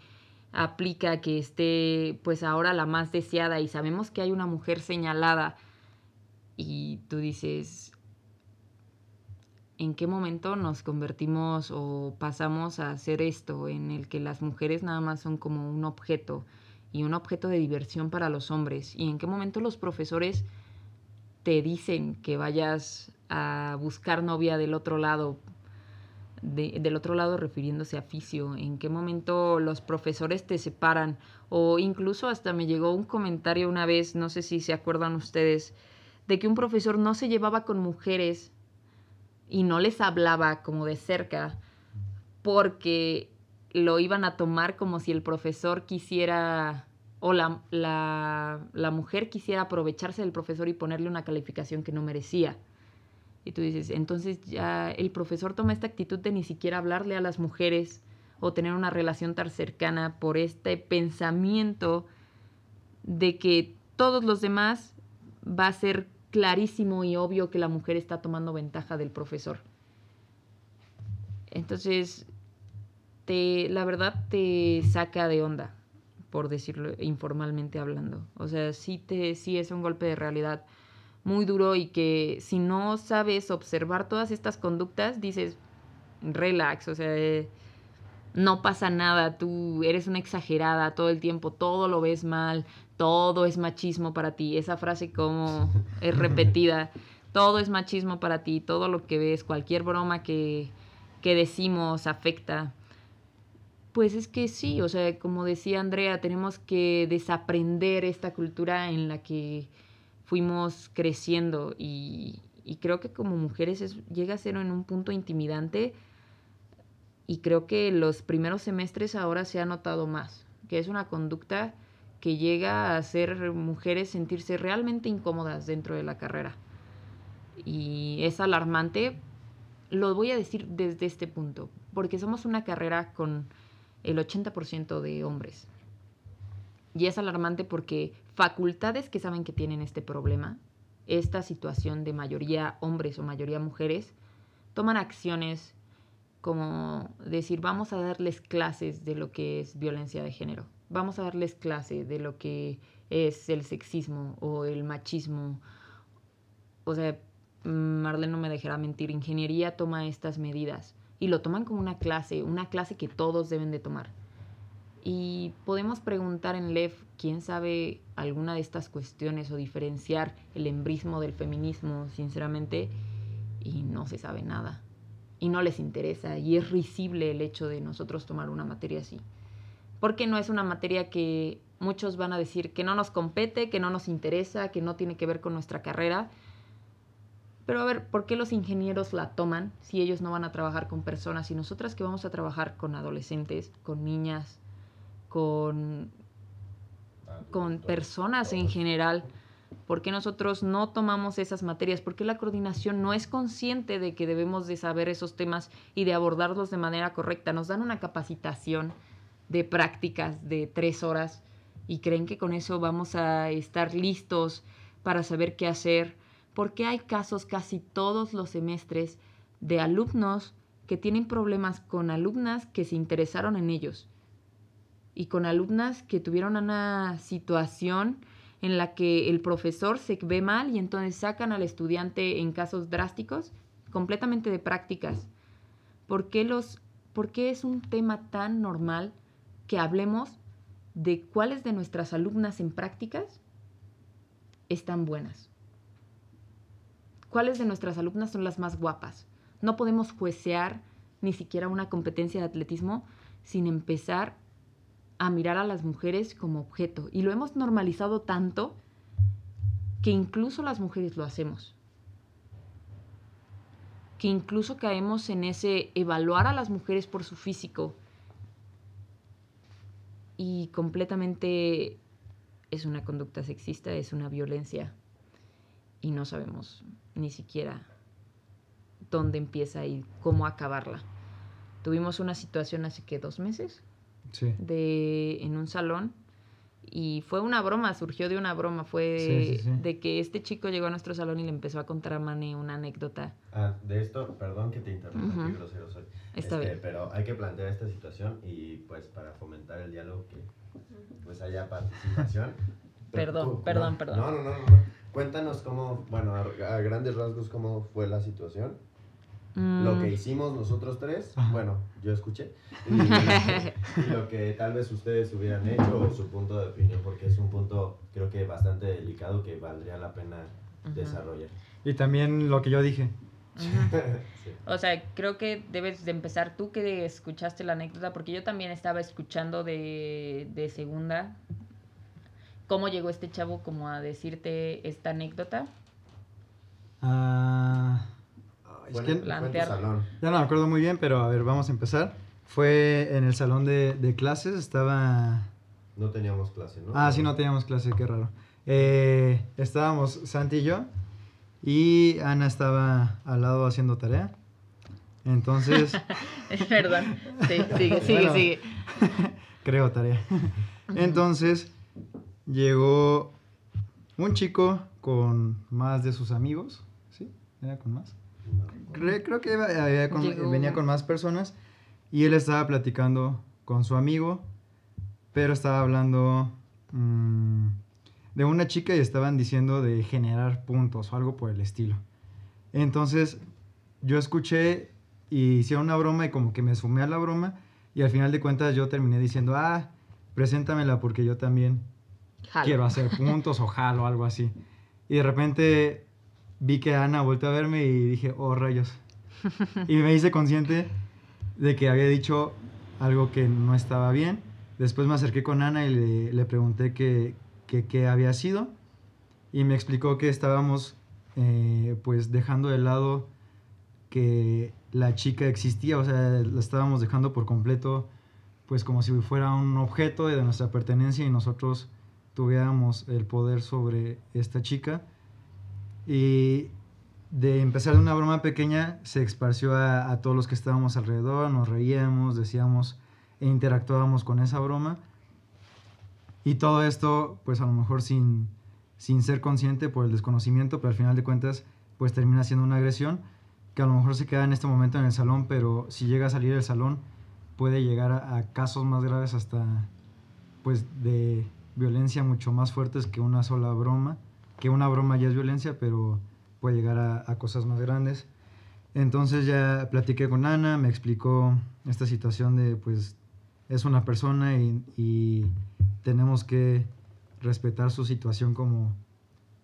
[0.53, 3.61] aplica que esté pues ahora la más deseada.
[3.61, 5.57] Y sabemos que hay una mujer señalada
[6.57, 7.94] y tú dices
[9.79, 14.83] en qué momento nos convertimos o pasamos a hacer esto en el que las mujeres
[14.83, 16.45] nada más son como un objeto
[16.93, 20.45] y un objeto de diversión para los hombres y en qué momento los profesores
[21.43, 25.39] te dicen que vayas a buscar novia del otro lado
[26.41, 31.79] de, del otro lado refiriéndose a fisio, en qué momento los profesores te separan o
[31.79, 35.75] incluso hasta me llegó un comentario una vez, no sé si se acuerdan ustedes,
[36.29, 38.53] de que un profesor no se llevaba con mujeres
[39.55, 41.57] y no les hablaba como de cerca
[42.43, 43.31] porque
[43.71, 46.89] lo iban a tomar como si el profesor quisiera
[47.21, 52.57] o la, la, mujer quisiera aprovecharse del profesor y ponerle una calificación que no merecía.
[53.45, 57.21] Y tú dices, entonces ya el profesor toma esta actitud de ni siquiera hablarle a
[57.21, 58.03] las mujeres
[58.41, 62.07] o tener una relación tan cercana por este pensamiento
[63.05, 64.97] de que todos los demás
[65.47, 69.59] va a ser clarísimo y obvio que la mujer está tomando ventaja del profesor.
[71.53, 72.27] Entonces,
[73.25, 75.77] te, la verdad te saca de onda,
[76.31, 78.27] por decirlo informalmente hablando.
[78.37, 80.65] O sea, sí, te, sí es un golpe de realidad
[81.23, 85.57] muy duro y que si no sabes observar todas estas conductas, dices,
[86.21, 87.49] relax, o sea, eh,
[88.35, 92.67] no pasa nada, tú eres una exagerada todo el tiempo, todo lo ves mal,
[92.97, 94.57] todo es machismo para ti.
[94.57, 96.91] Esa frase como es repetida,
[97.33, 100.71] todo es machismo para ti, todo lo que ves, cualquier broma que,
[101.21, 102.75] que decimos afecta.
[103.93, 109.09] Pues es que sí, o sea, como decía Andrea, tenemos que desaprender esta cultura en
[109.09, 109.69] la que
[110.25, 115.13] fuimos creciendo y, Y creo que como mujeres es, llega a ser en un punto
[115.13, 115.93] intimidante
[117.27, 121.75] y creo que los primeros semestres ahora se ha notado más, que es una conducta
[122.25, 126.57] que llega a hacer mujeres sentirse realmente incómodas dentro de la carrera.
[127.67, 129.21] Y es alarmante,
[129.91, 133.47] lo voy a decir desde este punto, porque somos una carrera con
[134.05, 135.69] el 80% de hombres.
[136.95, 140.57] Y es alarmante porque facultades que saben que tienen este problema,
[141.07, 144.15] esta situación de mayoría hombres o mayoría mujeres,
[144.73, 145.75] toman acciones
[146.41, 151.23] como decir, vamos a darles clases de lo que es violencia de género, vamos a
[151.23, 152.79] darles clase de lo que
[153.11, 155.61] es el sexismo o el machismo.
[156.85, 157.19] O sea,
[157.65, 162.43] Marlene no me dejará mentir, ingeniería toma estas medidas y lo toman como una clase,
[162.43, 164.11] una clase que todos deben de tomar.
[165.03, 171.21] Y podemos preguntar en LEF quién sabe alguna de estas cuestiones o diferenciar el embrismo
[171.21, 172.89] del feminismo, sinceramente,
[173.61, 174.85] y no se sabe nada
[175.45, 179.21] y no les interesa y es risible el hecho de nosotros tomar una materia así.
[180.05, 183.81] Porque no es una materia que muchos van a decir que no nos compete, que
[183.81, 186.29] no nos interesa, que no tiene que ver con nuestra carrera.
[187.65, 190.89] Pero a ver, ¿por qué los ingenieros la toman si ellos no van a trabajar
[190.89, 194.61] con personas y nosotras que vamos a trabajar con adolescentes, con niñas,
[195.31, 196.11] con,
[197.51, 199.25] con personas en general?
[199.87, 202.03] ¿Por qué nosotros no tomamos esas materias?
[202.03, 206.05] ¿Por qué la coordinación no es consciente de que debemos de saber esos temas y
[206.05, 207.55] de abordarlos de manera correcta?
[207.55, 208.93] Nos dan una capacitación
[209.49, 211.43] de prácticas de tres horas
[211.87, 214.65] y creen que con eso vamos a estar listos
[215.03, 216.17] para saber qué hacer.
[216.55, 219.19] Porque hay casos casi todos los semestres
[219.61, 220.55] de alumnos
[220.87, 224.09] que tienen problemas con alumnas que se interesaron en ellos
[225.15, 228.19] y con alumnas que tuvieron una situación
[228.63, 232.91] en la que el profesor se ve mal y entonces sacan al estudiante en casos
[232.91, 233.53] drásticos,
[233.91, 235.29] completamente de prácticas.
[236.07, 236.81] ¿Por qué, los,
[237.13, 239.13] ¿Por qué es un tema tan normal
[239.67, 240.31] que hablemos
[240.95, 243.41] de cuáles de nuestras alumnas en prácticas
[244.69, 245.51] están buenas?
[247.31, 249.27] ¿Cuáles de nuestras alumnas son las más guapas?
[249.61, 250.83] No podemos juecear
[251.21, 253.05] ni siquiera una competencia de atletismo
[253.43, 254.37] sin empezar
[255.19, 257.09] a mirar a las mujeres como objeto.
[257.13, 258.77] Y lo hemos normalizado tanto
[260.03, 261.75] que incluso las mujeres lo hacemos.
[264.19, 267.97] Que incluso caemos en ese evaluar a las mujeres por su físico.
[270.37, 271.99] Y completamente
[272.71, 274.93] es una conducta sexista, es una violencia.
[276.01, 277.87] Y no sabemos ni siquiera
[279.11, 281.03] dónde empieza y cómo acabarla.
[281.83, 283.83] Tuvimos una situación hace que dos meses
[284.59, 286.13] de, en un salón
[286.91, 290.91] y fue una broma, surgió de una broma, fue de que este chico llegó a
[290.91, 293.35] nuestro salón y le empezó a contar a Mane una anécdota.
[293.53, 296.05] Ah, de esto, perdón que te interrumpa, grosero soy.
[296.35, 296.79] Está este, bien.
[296.83, 300.37] Pero hay que plantear esta situación y pues para fomentar el diálogo que
[301.25, 302.53] pues haya participación.
[303.13, 304.19] perdón, perdón, perdón.
[304.19, 308.77] No, no, no, no, Cuéntanos cómo, bueno, a grandes rasgos cómo fue la situación
[309.55, 310.13] lo que mm.
[310.13, 312.53] hicimos nosotros tres, bueno, yo escuché,
[312.91, 317.39] y, lo que tal vez ustedes hubieran hecho o su punto de opinión, porque es
[317.39, 320.39] un punto creo que bastante delicado que valdría la pena
[320.95, 321.49] desarrollar.
[321.85, 323.11] Y también lo que yo dije.
[324.67, 328.71] O sea, creo que debes de empezar tú que escuchaste la anécdota, porque yo también
[328.71, 331.37] estaba escuchando de, de segunda
[332.67, 335.67] cómo llegó este chavo como a decirte esta anécdota.
[337.01, 338.07] Ah
[338.89, 342.15] es que, Ya no me acuerdo muy bien, pero a ver, vamos a empezar.
[342.47, 345.43] Fue en el salón de, clases, estaba...
[345.97, 346.93] No teníamos clase, ¿no?
[346.95, 348.29] Ah, sí, no teníamos clase, qué raro.
[348.67, 350.85] Eh, estábamos Santi y yo,
[351.63, 354.33] y Ana estaba al lado haciendo tarea.
[355.25, 355.93] Entonces...
[356.69, 357.17] Perdón,
[357.49, 358.61] sí, sigue, sigue, sigue.
[359.65, 360.21] Creo tarea.
[360.95, 361.73] Entonces,
[362.47, 363.33] llegó
[364.17, 367.33] un chico con más de sus amigos, ¿sí?
[367.63, 368.15] ¿Era con más?
[368.93, 371.55] Creo, que venía con más personas
[372.13, 374.43] y él estaba platicando con su amigo,
[375.33, 376.53] pero estaba hablando
[376.93, 377.67] mm,
[378.35, 381.97] de una chica y estaban diciendo de generar puntos o algo por el estilo.
[382.73, 383.39] Entonces
[384.03, 384.91] yo escuché
[385.29, 387.59] y hicieron una broma y como que me sumé a la broma
[387.95, 389.91] y al final de cuentas yo terminé diciendo, ah,
[390.35, 391.83] preséntamela porque yo también
[392.65, 394.53] quiero hacer puntos o jalo, algo así.
[395.09, 396.07] Y de repente
[396.61, 398.93] vi que Ana volvió a verme y dije, oh rayos.
[399.89, 400.89] y me hice consciente
[401.57, 402.53] de que había dicho
[403.01, 404.41] algo que no estaba bien.
[404.79, 407.35] Después me acerqué con Ana y le, le pregunté qué,
[407.67, 408.69] qué, qué había sido.
[409.53, 410.97] Y me explicó que estábamos
[411.37, 413.29] eh, pues dejando de lado
[414.11, 418.09] que la chica existía, o sea, la estábamos dejando por completo,
[418.67, 421.89] pues como si fuera un objeto de nuestra pertenencia y nosotros
[422.35, 425.03] tuviéramos el poder sobre esta chica.
[426.07, 426.69] Y
[427.31, 431.69] de empezar de una broma pequeña se esparció a, todos los que estábamos alrededor, nos
[431.69, 432.99] reíamos, decíamos
[433.41, 434.99] e interactuábamos con esa broma.
[436.45, 438.49] Y todo esto, pues a lo mejor sin,
[438.99, 441.65] sin ser consciente por el desconocimiento, pero al final de cuentas,
[441.99, 443.21] pues termina siendo una agresión
[443.75, 446.27] que a lo mejor se queda en este momento en el salón, pero si llega
[446.27, 446.99] a salir del salón,
[447.57, 449.89] puede llegar a, a casos más graves hasta,
[450.63, 454.19] pues, de violencia mucho más fuertes que una sola broma,
[454.59, 456.21] que una broma ya es violencia, pero
[456.61, 458.27] puede llegar a, cosas más grandes.
[458.95, 463.17] Entonces ya platiqué con Ana, me explicó esta situación de, pues,
[463.69, 465.47] es una persona y, y
[466.03, 466.87] tenemos que
[467.41, 468.95] respetar su situación como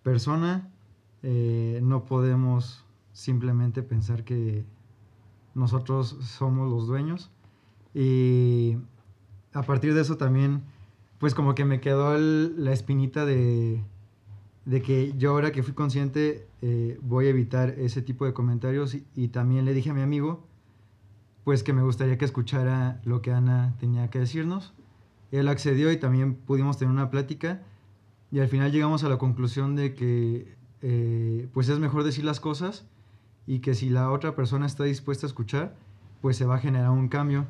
[0.03, 0.69] persona.
[1.23, 4.65] Eh, no podemos simplemente pensar que
[5.53, 7.29] nosotros somos los dueños.
[7.93, 8.77] Y
[9.53, 10.63] a partir de eso también,
[11.19, 13.83] pues como que me quedó la espinita de,
[14.71, 18.95] de que yo ahora que fui consciente eh, voy a evitar ese tipo de comentarios
[19.15, 20.47] y, también le dije a mi amigo,
[21.43, 24.73] pues que me gustaría que escuchara lo que Ana tenía que decirnos.
[25.33, 27.61] Él accedió y también pudimos tener una plática
[28.31, 32.39] y al final llegamos a la conclusión de que eh, pues es mejor decir las
[32.39, 32.85] cosas
[33.45, 35.75] y que si la otra persona está dispuesta a escuchar,
[36.21, 37.45] pues se va a generar un cambio.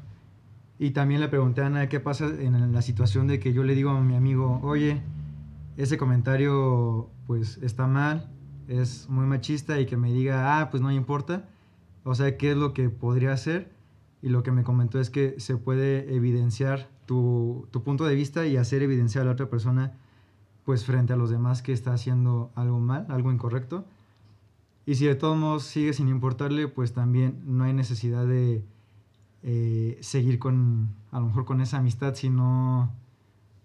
[0.79, 3.75] Y también le pregunté a Ana qué pasa en la situación de que yo le
[3.75, 5.03] digo a mi amigo, oye,
[5.77, 8.31] ese comentario pues está mal,
[8.67, 11.49] es muy machista y que me diga, ah, pues no me importa.
[12.03, 13.71] O sea, ¿qué es lo que podría hacer?
[14.21, 18.45] Y lo que me comentó es que se puede evidenciar tu, tu punto de vista
[18.45, 19.97] y hacer evidenciar a la otra persona
[20.63, 23.85] pues frente a los demás que está haciendo algo mal, algo incorrecto.
[24.85, 28.63] Y si de todos modos sigue sin importarle, pues también no hay necesidad de
[29.43, 32.91] eh, seguir con, a lo mejor con esa amistad si no,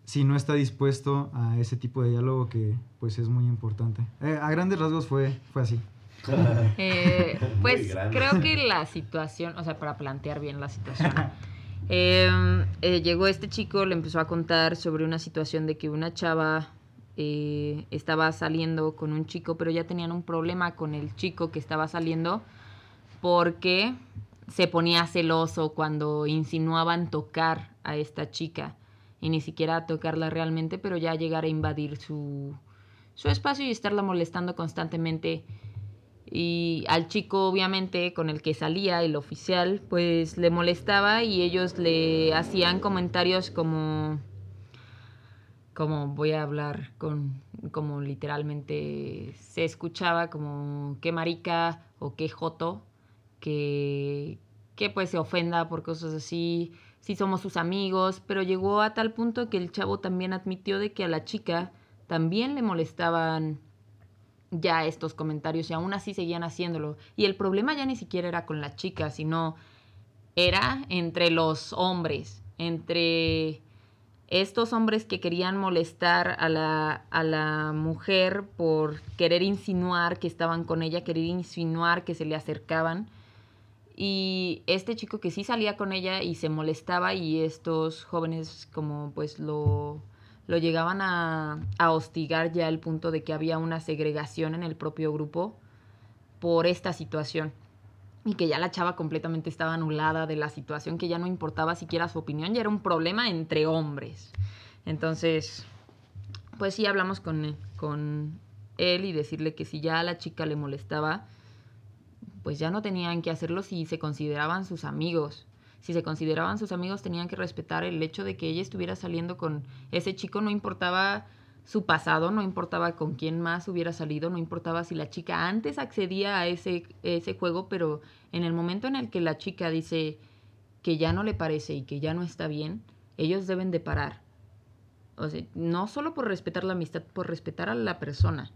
[0.07, 4.03] si no está dispuesto a ese tipo de diálogo que pues es muy importante.
[4.23, 5.79] Eh, a grandes rasgos fue, fue así.
[6.79, 11.12] Eh, pues creo que la situación, o sea, para plantear bien la situación,
[11.88, 16.14] eh, eh, llegó este chico, le empezó a contar sobre una situación de que una
[16.14, 16.69] chava
[17.16, 21.59] eh, estaba saliendo con un chico, pero ya tenían un problema con el chico que
[21.59, 22.42] estaba saliendo
[23.21, 23.95] porque
[24.53, 28.77] se ponía celoso cuando insinuaban tocar a esta chica
[29.27, 32.57] y ni siquiera tocarla realmente, pero ya llegar a invadir su,
[33.15, 35.45] su espacio y estarla molestando constantemente.
[36.31, 41.77] Y al chico, obviamente, con el que salía, el oficial, pues le molestaba y ellos
[41.77, 44.21] le hacían comentarios como.
[45.75, 47.43] Como voy a hablar con.
[47.73, 52.85] Como literalmente se escuchaba, como qué marica o qué joto,
[53.41, 54.39] que.
[54.77, 56.75] que pues se ofenda por cosas así,
[57.07, 60.92] si somos sus amigos, pero llegó a tal punto que el chavo también admitió de
[60.92, 61.71] que a la chica
[62.09, 63.61] también le molestaban
[64.51, 66.97] ya estos comentarios y aún así seguían haciéndolo.
[67.14, 69.55] Y el problema ya ni siquiera era con la chica, sino
[70.35, 73.62] era entre los hombres, entre
[74.27, 80.64] estos hombres que querían molestar a la, a la mujer por querer insinuar que estaban
[80.64, 83.09] con ella, querer insinuar que se le acercaban.
[83.97, 89.13] Y este chico que sí salía con ella y se molestaba y estos jóvenes como
[89.15, 90.03] pues lo,
[90.47, 94.77] lo llegaban a, a hostigar ya al punto de que había una segregación en el
[94.77, 95.57] propio grupo
[96.41, 97.53] por esta situación
[98.27, 101.77] y que ya la chava completamente estaba anulada de la situación, que ya no importaba
[101.77, 104.33] siquiera su opinión, ya era un problema entre hombres.
[104.85, 105.65] Entonces,
[106.59, 108.39] pues sí hablamos con, con
[108.79, 111.29] él y decirle que si ya a la chica le molestaba,
[112.47, 115.49] pues ya no tenían que hacerlo si se consideraban sus amigos.
[115.81, 119.37] Si se consideraban sus amigos tenían que respetar el hecho de que ella estuviera saliendo
[119.37, 121.27] con ese chico, no importaba
[121.64, 125.81] su pasado, no importaba con quién más hubiera salido, no importaba si la chica antes
[125.81, 128.01] accedía a ese, ese juego, pero
[128.31, 130.20] en el momento en el que la chica dice
[130.83, 132.81] que ya no le parece y que ya no está bien,
[133.16, 134.23] ellos deben de parar.
[135.16, 138.53] O sea, no solo por respetar la amistad, por respetar a la persona.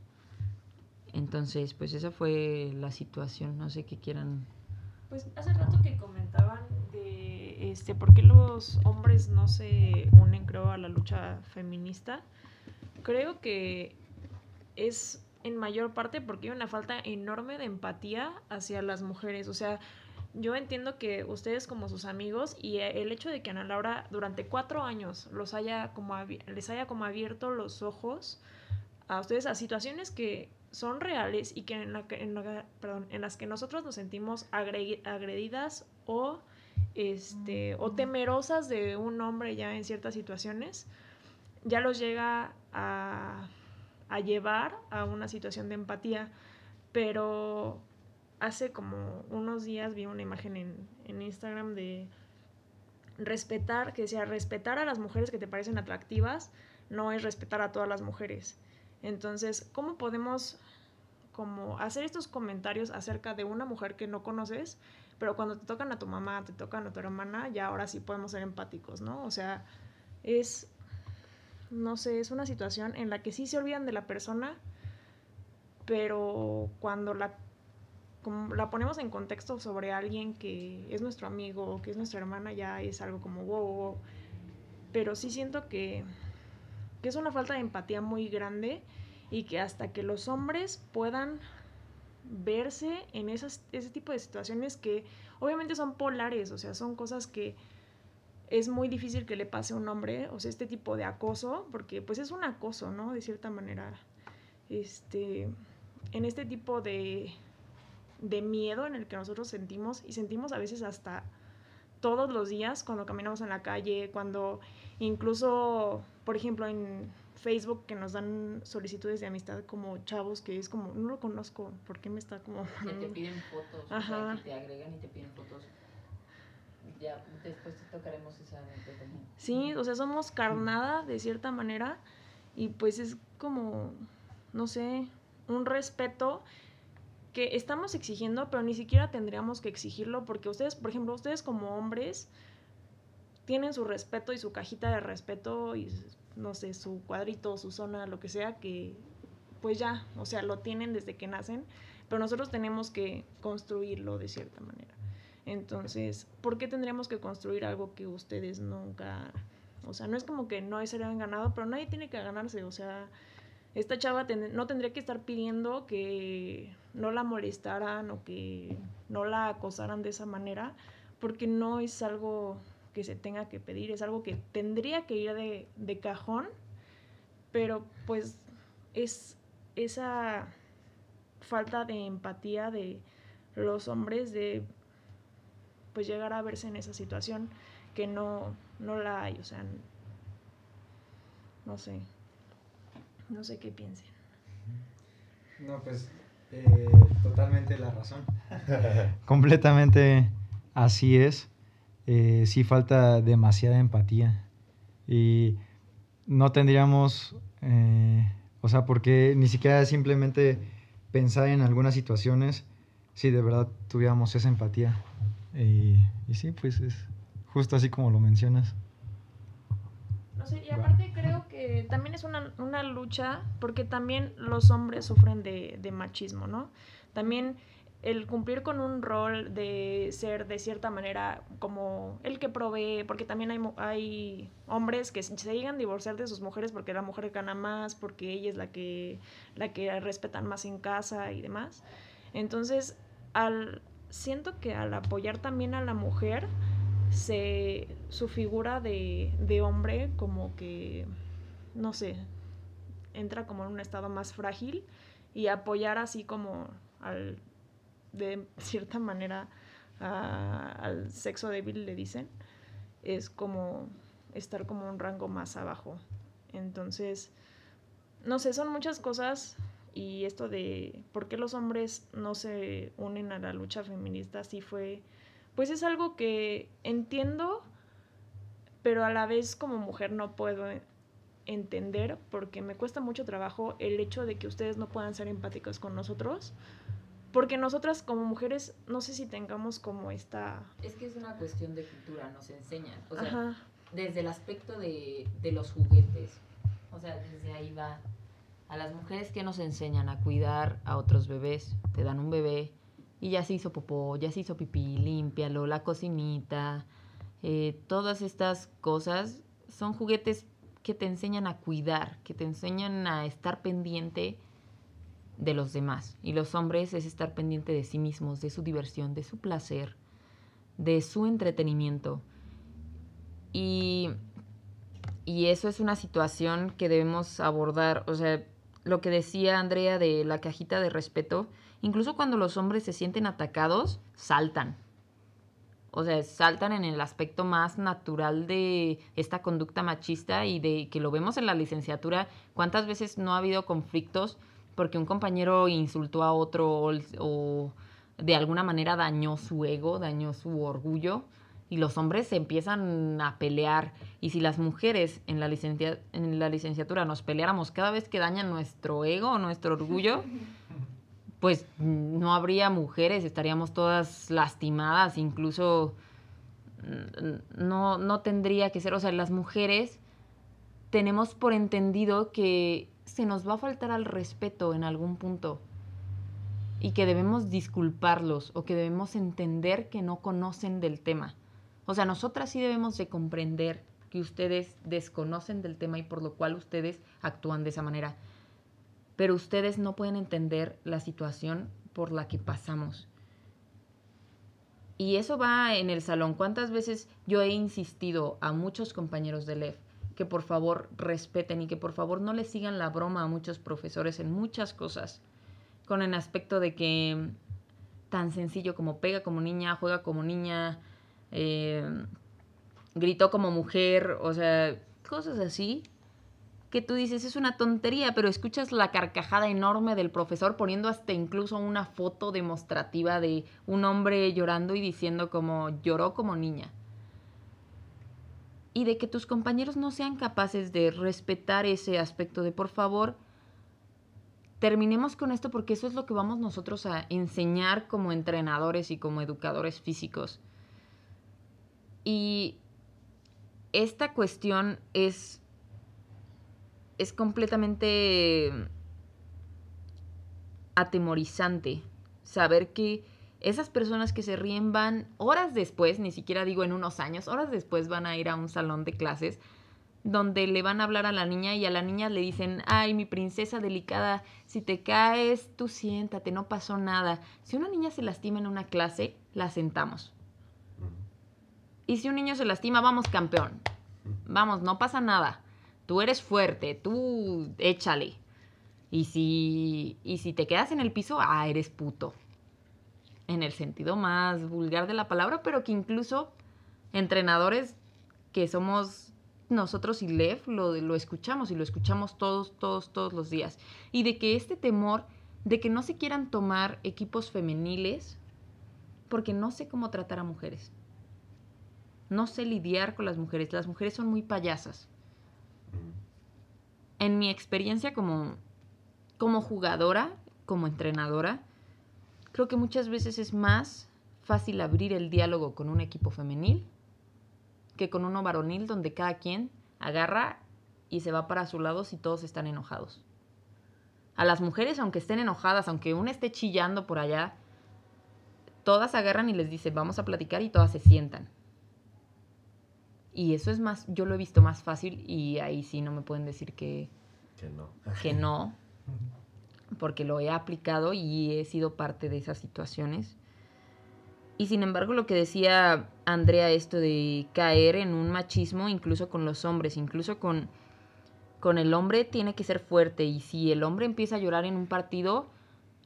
[1.12, 4.46] Entonces, pues esa fue la situación, no sé qué quieran.
[5.08, 6.60] Pues hace rato que comentaban
[6.92, 12.22] de este por qué los hombres no se unen, creo, a la lucha feminista.
[13.02, 13.96] Creo que
[14.76, 19.48] es en mayor parte porque hay una falta enorme de empatía hacia las mujeres.
[19.48, 19.80] O sea,
[20.34, 24.46] yo entiendo que ustedes como sus amigos y el hecho de que Ana Laura durante
[24.46, 28.40] cuatro años los haya como les haya como abierto los ojos
[29.08, 33.06] a ustedes a situaciones que son reales y que en, la, que- en la- perdón,
[33.10, 36.38] en las que nosotros nos sentimos agre- agredidas o,
[36.94, 40.86] este, o temerosas de un hombre ya en ciertas situaciones,
[41.64, 43.48] ya los llega a,
[44.08, 46.30] a llevar a una situación de empatía.
[46.92, 47.80] Pero
[48.40, 52.08] hace como unos días vi una imagen en, en Instagram de
[53.18, 56.50] respetar, que decía, respetar a las mujeres que te parecen atractivas
[56.88, 58.58] no es respetar a todas las mujeres.
[59.02, 60.58] Entonces, ¿cómo podemos
[61.32, 64.78] como hacer estos comentarios acerca de una mujer que no conoces,
[65.18, 68.00] pero cuando te tocan a tu mamá, te tocan a tu hermana, ya ahora sí
[68.00, 69.24] podemos ser empáticos, ¿no?
[69.24, 69.64] O sea,
[70.22, 70.66] es,
[71.70, 74.54] no sé, es una situación en la que sí se olvidan de la persona,
[75.86, 77.34] pero cuando la,
[78.22, 82.52] como la ponemos en contexto sobre alguien que es nuestro amigo, que es nuestra hermana,
[82.52, 83.96] ya es algo como wow, wow.
[84.92, 86.04] Pero sí siento que,
[87.02, 88.82] que es una falta de empatía muy grande
[89.30, 91.40] y que hasta que los hombres puedan
[92.24, 95.04] verse en esas, ese tipo de situaciones que
[95.40, 97.56] obviamente son polares, o sea, son cosas que
[98.48, 101.68] es muy difícil que le pase a un hombre, o sea, este tipo de acoso,
[101.70, 103.12] porque pues es un acoso, ¿no?
[103.12, 103.94] De cierta manera,
[104.68, 105.48] este,
[106.12, 107.32] en este tipo de,
[108.20, 111.24] de miedo en el que nosotros sentimos y sentimos a veces hasta
[112.00, 114.60] todos los días cuando caminamos en la calle, cuando
[114.98, 120.68] incluso, por ejemplo, en Facebook que nos dan solicitudes de amistad como chavos que es
[120.68, 122.62] como, no lo conozco, ¿por qué me está como...
[122.86, 124.36] Que te piden fotos, o sea, Ajá.
[124.36, 125.64] que te agregan y te piden fotos.
[127.00, 129.26] Ya, después te tocaremos esa también.
[129.38, 131.98] Sí, o sea, somos carnada de cierta manera
[132.54, 133.90] y pues es como,
[134.52, 135.08] no sé,
[135.48, 136.44] un respeto
[137.32, 141.76] que estamos exigiendo, pero ni siquiera tendríamos que exigirlo porque ustedes, por ejemplo, ustedes como
[141.76, 142.28] hombres
[143.46, 145.90] tienen su respeto y su cajita de respeto y
[146.40, 148.96] no sé, su cuadrito, su zona, lo que sea, que
[149.60, 151.64] pues ya, o sea, lo tienen desde que nacen,
[152.08, 154.94] pero nosotros tenemos que construirlo de cierta manera.
[155.46, 159.32] Entonces, ¿por qué tendríamos que construir algo que ustedes nunca,
[159.86, 162.22] o sea, no es como que no se le han ganado, pero nadie tiene que
[162.22, 163.08] ganarse, o sea,
[163.74, 168.76] esta chava no tendría que estar pidiendo que no la molestaran o que
[169.08, 170.74] no la acosaran de esa manera,
[171.20, 172.56] porque no es algo
[172.94, 176.48] que se tenga que pedir, es algo que tendría que ir de, de cajón,
[177.52, 178.36] pero pues
[178.94, 179.36] es
[179.76, 180.48] esa
[181.40, 183.00] falta de empatía de
[183.54, 184.62] los hombres de
[185.92, 187.48] pues llegar a verse en esa situación
[187.94, 189.64] que no, no la hay, o sea,
[191.66, 192.00] no sé,
[193.28, 194.06] no sé qué piensen.
[195.60, 196.08] No, pues
[196.52, 196.88] eh,
[197.22, 198.24] totalmente la razón.
[199.26, 200.30] Completamente
[200.74, 201.48] así es.
[202.06, 204.44] Eh, sí falta demasiada empatía.
[205.06, 205.56] Y
[206.26, 210.58] no tendríamos, eh, o sea, porque ni siquiera simplemente
[211.12, 212.64] pensar en algunas situaciones
[213.14, 215.02] si de verdad tuviéramos esa empatía.
[215.54, 215.96] Y,
[216.28, 217.06] y sí, pues es
[217.46, 218.74] justo así como lo mencionas.
[220.36, 225.04] No sé, y aparte creo que también es una, una lucha, porque también los hombres
[225.04, 226.70] sufren de, de machismo, ¿no?
[227.12, 227.56] También
[228.02, 233.24] el cumplir con un rol de ser de cierta manera como el que provee, porque
[233.24, 237.28] también hay, hay hombres que se llegan a divorciar de sus mujeres porque la mujer
[237.30, 239.20] gana más, porque ella es la que,
[239.54, 241.84] la que respetan más en casa y demás.
[242.32, 242.96] Entonces,
[243.34, 246.48] al, siento que al apoyar también a la mujer,
[247.10, 251.06] se, su figura de, de hombre como que,
[251.74, 252.16] no sé,
[253.12, 254.84] entra como en un estado más frágil
[255.34, 256.68] y apoyar así como
[257.00, 257.36] al,
[258.12, 259.48] de cierta manera
[260.00, 262.28] al sexo débil le dicen,
[263.02, 263.88] es como
[264.34, 265.98] estar como un rango más abajo.
[266.52, 267.30] Entonces,
[268.24, 269.56] no sé, son muchas cosas
[269.94, 274.60] y esto de por qué los hombres no se unen a la lucha feminista sí
[274.60, 275.02] fue,
[275.54, 277.62] pues es algo que entiendo,
[278.82, 280.64] pero a la vez como mujer no puedo
[281.46, 285.78] entender porque me cuesta mucho trabajo el hecho de que ustedes no puedan ser empáticos
[285.78, 286.52] con nosotros.
[287.32, 290.62] Porque nosotras como mujeres no sé si tengamos como esta...
[290.82, 292.98] Es que es una cuestión de cultura, nos enseñan.
[293.08, 293.56] O sea, Ajá.
[293.92, 296.32] desde el aspecto de, de los juguetes.
[296.92, 298.00] O sea, desde ahí va.
[298.68, 302.72] A las mujeres que nos enseñan a cuidar a otros bebés, te dan un bebé
[303.20, 306.86] y ya se hizo popó, ya se hizo pipí, límpialo, la cocinita,
[307.42, 310.46] eh, todas estas cosas son juguetes
[310.82, 314.38] que te enseñan a cuidar, que te enseñan a estar pendiente
[315.40, 316.16] de los demás.
[316.22, 319.96] Y los hombres es estar pendiente de sí mismos, de su diversión, de su placer,
[320.76, 322.20] de su entretenimiento.
[323.52, 324.10] Y,
[325.24, 328.04] y eso es una situación que debemos abordar.
[328.06, 328.44] O sea,
[328.84, 331.48] lo que decía Andrea de la cajita de respeto,
[331.80, 334.76] incluso cuando los hombres se sienten atacados, saltan.
[335.92, 341.00] O sea, saltan en el aspecto más natural de esta conducta machista y de que
[341.00, 342.28] lo vemos en la licenciatura.
[342.54, 344.38] ¿Cuántas veces no ha habido conflictos
[344.80, 347.70] porque un compañero insultó a otro o, o
[348.16, 351.24] de alguna manera dañó su ego, dañó su orgullo?
[351.68, 353.92] y los hombres se empiezan a pelear.
[354.22, 355.50] Y si las mujeres en la,
[356.14, 360.24] en la licenciatura nos peleáramos cada vez que dañan nuestro ego o nuestro orgullo,
[361.40, 365.94] pues no habría mujeres, estaríamos todas lastimadas, incluso
[367.54, 370.00] no, no tendría que ser, o sea, las mujeres
[370.88, 375.60] tenemos por entendido que se nos va a faltar al respeto en algún punto
[376.80, 381.34] y que debemos disculparlos o que debemos entender que no conocen del tema.
[381.86, 386.34] O sea, nosotras sí debemos de comprender que ustedes desconocen del tema y por lo
[386.34, 388.16] cual ustedes actúan de esa manera.
[389.16, 393.08] Pero ustedes no pueden entender la situación por la que pasamos.
[394.96, 396.34] Y eso va en el salón.
[396.34, 399.76] ¿Cuántas veces yo he insistido a muchos compañeros de LEF
[400.20, 403.58] que por favor respeten y que por favor no le sigan la broma a muchos
[403.58, 405.22] profesores en muchas cosas?
[405.88, 407.30] Con el aspecto de que
[408.10, 410.78] tan sencillo como pega como niña, juega como niña,
[411.32, 411.88] eh,
[412.94, 415.84] gritó como mujer, o sea, cosas así
[416.68, 421.14] que tú dices es una tontería, pero escuchas la carcajada enorme del profesor poniendo hasta
[421.14, 426.70] incluso una foto demostrativa de un hombre llorando y diciendo como lloró como niña.
[428.72, 433.16] Y de que tus compañeros no sean capaces de respetar ese aspecto de por favor,
[434.58, 438.98] terminemos con esto porque eso es lo que vamos nosotros a enseñar como entrenadores y
[438.98, 440.40] como educadores físicos
[442.04, 442.56] y
[443.72, 445.40] esta cuestión es,
[446.98, 448.52] es completamente
[450.74, 451.82] atemorizante.
[452.22, 453.04] Saber que
[453.40, 457.50] esas personas que se ríen van horas después, ni siquiera digo en unos años, horas
[457.50, 459.40] después van a ir a un salón de clases
[460.02, 462.94] donde le van a hablar a la niña y a la niña le dicen, ay,
[462.94, 467.20] mi princesa delicada, si te caes, tú siéntate, no pasó nada.
[467.42, 470.12] Si una niña se lastima en una clase, la sentamos.
[471.86, 473.60] Y si un niño se lastima, vamos campeón.
[474.26, 475.42] Vamos, no pasa nada.
[475.86, 478.14] Tú eres fuerte, tú échale.
[478.90, 482.14] Y si, y si te quedas en el piso, ah, eres puto.
[483.30, 486.30] En el sentido más vulgar de la palabra, pero que incluso
[486.92, 487.76] entrenadores
[488.32, 489.12] que somos
[489.48, 493.58] nosotros y Lev lo, lo escuchamos y lo escuchamos todos, todos, todos los días.
[493.92, 495.04] Y de que este temor
[495.44, 498.18] de que no se quieran tomar equipos femeniles
[499.08, 500.70] porque no sé cómo tratar a mujeres
[502.10, 503.52] no sé lidiar con las mujeres.
[503.52, 504.88] Las mujeres son muy payasas.
[506.98, 508.34] En mi experiencia como,
[509.16, 510.10] como jugadora,
[510.44, 511.40] como entrenadora,
[512.32, 513.88] creo que muchas veces es más
[514.22, 516.64] fácil abrir el diálogo con un equipo femenil
[517.76, 520.38] que con uno varonil donde cada quien agarra
[520.90, 523.00] y se va para su lado si todos están enojados.
[524.16, 527.34] A las mujeres, aunque estén enojadas, aunque una esté chillando por allá,
[528.64, 531.28] todas agarran y les dicen, vamos a platicar y todas se sientan.
[533.14, 536.02] Y eso es más, yo lo he visto más fácil y ahí sí no me
[536.02, 536.90] pueden decir que,
[537.38, 537.70] que no.
[538.02, 538.54] Que no,
[539.78, 543.16] porque lo he aplicado y he sido parte de esas situaciones.
[544.38, 549.24] Y sin embargo, lo que decía Andrea, esto de caer en un machismo, incluso con
[549.24, 550.48] los hombres, incluso con,
[551.40, 553.04] con el hombre, tiene que ser fuerte.
[553.04, 555.28] Y si el hombre empieza a llorar en un partido,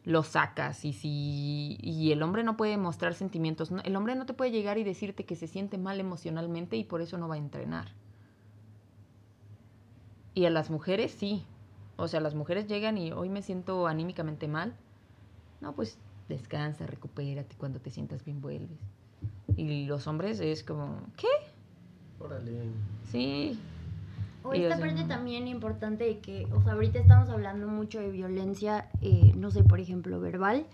[0.05, 4.35] lo sacas y si y el hombre no puede mostrar sentimientos, el hombre no te
[4.35, 7.39] puede llegar y decirte que se siente mal emocionalmente y por eso no va a
[7.39, 7.93] entrenar.
[10.35, 11.45] Y a las mujeres sí.
[11.97, 14.75] O sea, las mujeres llegan y hoy me siento anímicamente mal.
[15.61, 18.79] No, pues descansa, recupérate, cuando te sientas bien vuelves.
[19.57, 21.29] Y los hombres es como, ¿qué?
[22.19, 22.71] Órale.
[23.11, 23.59] Sí,
[24.45, 28.91] o esta parte también importante de que, o sea, ahorita estamos hablando mucho de violencia,
[29.01, 30.67] eh, no sé, por ejemplo, verbal,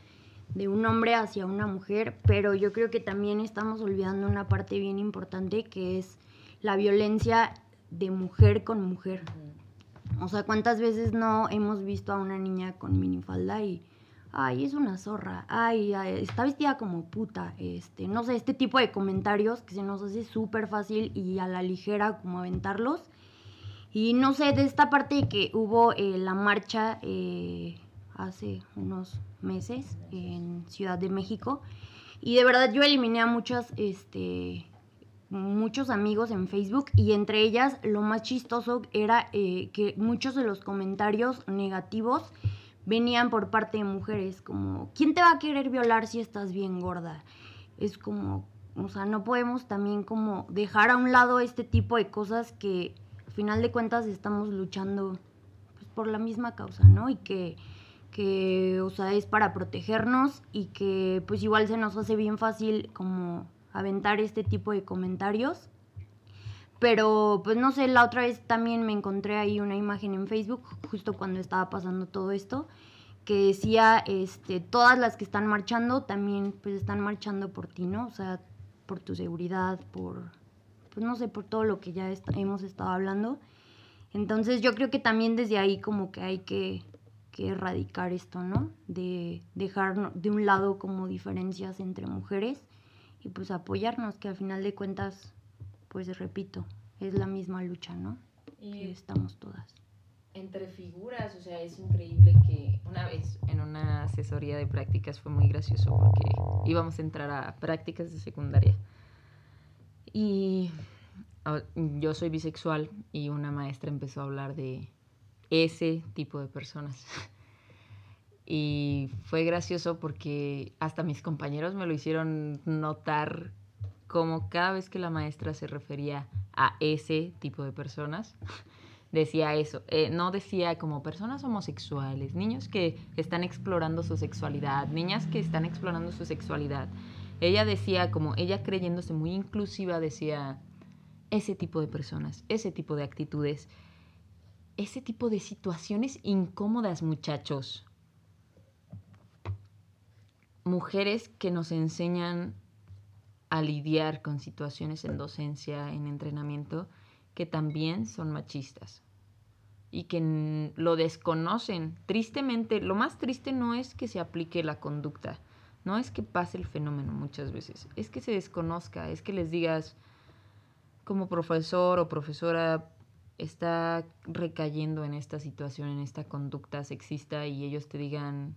[0.55, 4.81] de un hombre hacia una mujer, pero yo creo que también estamos olvidando una parte
[4.81, 6.19] bien importante que es
[6.63, 7.55] la violencia
[7.93, 9.23] de mujer con mujer.
[10.21, 13.83] O sea, ¿cuántas veces no hemos visto a una niña con minifalda y,
[14.33, 18.93] ay, es una zorra, ay, está vestida como puta, este, no sé, este tipo de
[18.93, 23.03] comentarios que se nos hace súper fácil y a la ligera como aventarlos
[23.93, 27.77] y no sé, de esta parte que hubo eh, la marcha eh,
[28.15, 31.61] hace unos meses en Ciudad de México.
[32.21, 34.67] Y de verdad yo eliminé a muchas este,
[35.31, 40.45] muchos amigos en Facebook y entre ellas lo más chistoso era eh, que muchos de
[40.45, 42.33] los comentarios negativos
[42.85, 46.81] venían por parte de mujeres, como, ¿quién te va a querer violar si estás bien
[46.81, 47.23] gorda?
[47.79, 52.09] Es como, o sea, no podemos también como dejar a un lado este tipo de
[52.09, 52.95] cosas que
[53.27, 55.17] al final de cuentas estamos luchando
[55.75, 57.09] pues, por la misma causa, ¿no?
[57.09, 57.57] Y que,
[58.11, 62.91] que, o sea, es para protegernos y que pues igual se nos hace bien fácil
[62.93, 65.69] como aventar este tipo de comentarios.
[66.79, 70.63] Pero pues no sé, la otra vez también me encontré ahí una imagen en Facebook,
[70.91, 72.69] justo cuando estaba pasando todo esto,
[73.27, 78.07] que decía, este, todas las que están marchando también pues están marchando por ti, ¿no?
[78.07, 78.41] O sea,
[78.87, 80.33] por tu seguridad, por,
[80.89, 83.39] pues no sé, por todo lo que ya hemos estado hablando.
[84.15, 86.83] Entonces yo creo que también desde ahí como que hay que,
[87.31, 88.71] que erradicar esto, ¿no?
[88.89, 92.65] De dejar de un lado como diferencias entre mujeres
[93.23, 95.33] y pues apoyarnos, que al final de cuentas,
[95.89, 96.65] pues repito,
[97.01, 98.19] es la misma lucha, ¿no?
[98.61, 99.75] Y estamos todas.
[100.35, 105.33] Entre figuras, o sea, es increíble que una vez en una asesoría de prácticas fue
[105.33, 108.77] muy gracioso porque íbamos a entrar a prácticas de secundaria.
[110.13, 110.71] Y
[111.75, 114.89] yo soy bisexual y una maestra empezó a hablar de
[115.51, 117.05] ese tipo de personas.
[118.47, 123.53] Y fue gracioso porque hasta mis compañeros me lo hicieron notar
[124.11, 128.35] como cada vez que la maestra se refería a ese tipo de personas,
[129.13, 129.83] decía eso.
[129.87, 135.65] Eh, no decía como personas homosexuales, niños que están explorando su sexualidad, niñas que están
[135.65, 136.89] explorando su sexualidad.
[137.41, 140.61] Ella decía como, ella creyéndose muy inclusiva, decía
[141.31, 143.69] ese tipo de personas, ese tipo de actitudes,
[144.77, 147.87] ese tipo de situaciones incómodas, muchachos
[150.65, 152.55] mujeres que nos enseñan
[153.49, 156.89] a lidiar con situaciones en docencia, en entrenamiento,
[157.35, 159.03] que también son machistas
[159.91, 161.99] y que lo desconocen.
[162.07, 165.41] Tristemente, lo más triste no es que se aplique la conducta,
[165.85, 169.51] no es que pase el fenómeno muchas veces, es que se desconozca, es que les
[169.51, 169.97] digas
[171.05, 172.89] como profesor o profesora
[173.39, 178.55] está recayendo en esta situación, en esta conducta sexista y ellos te digan,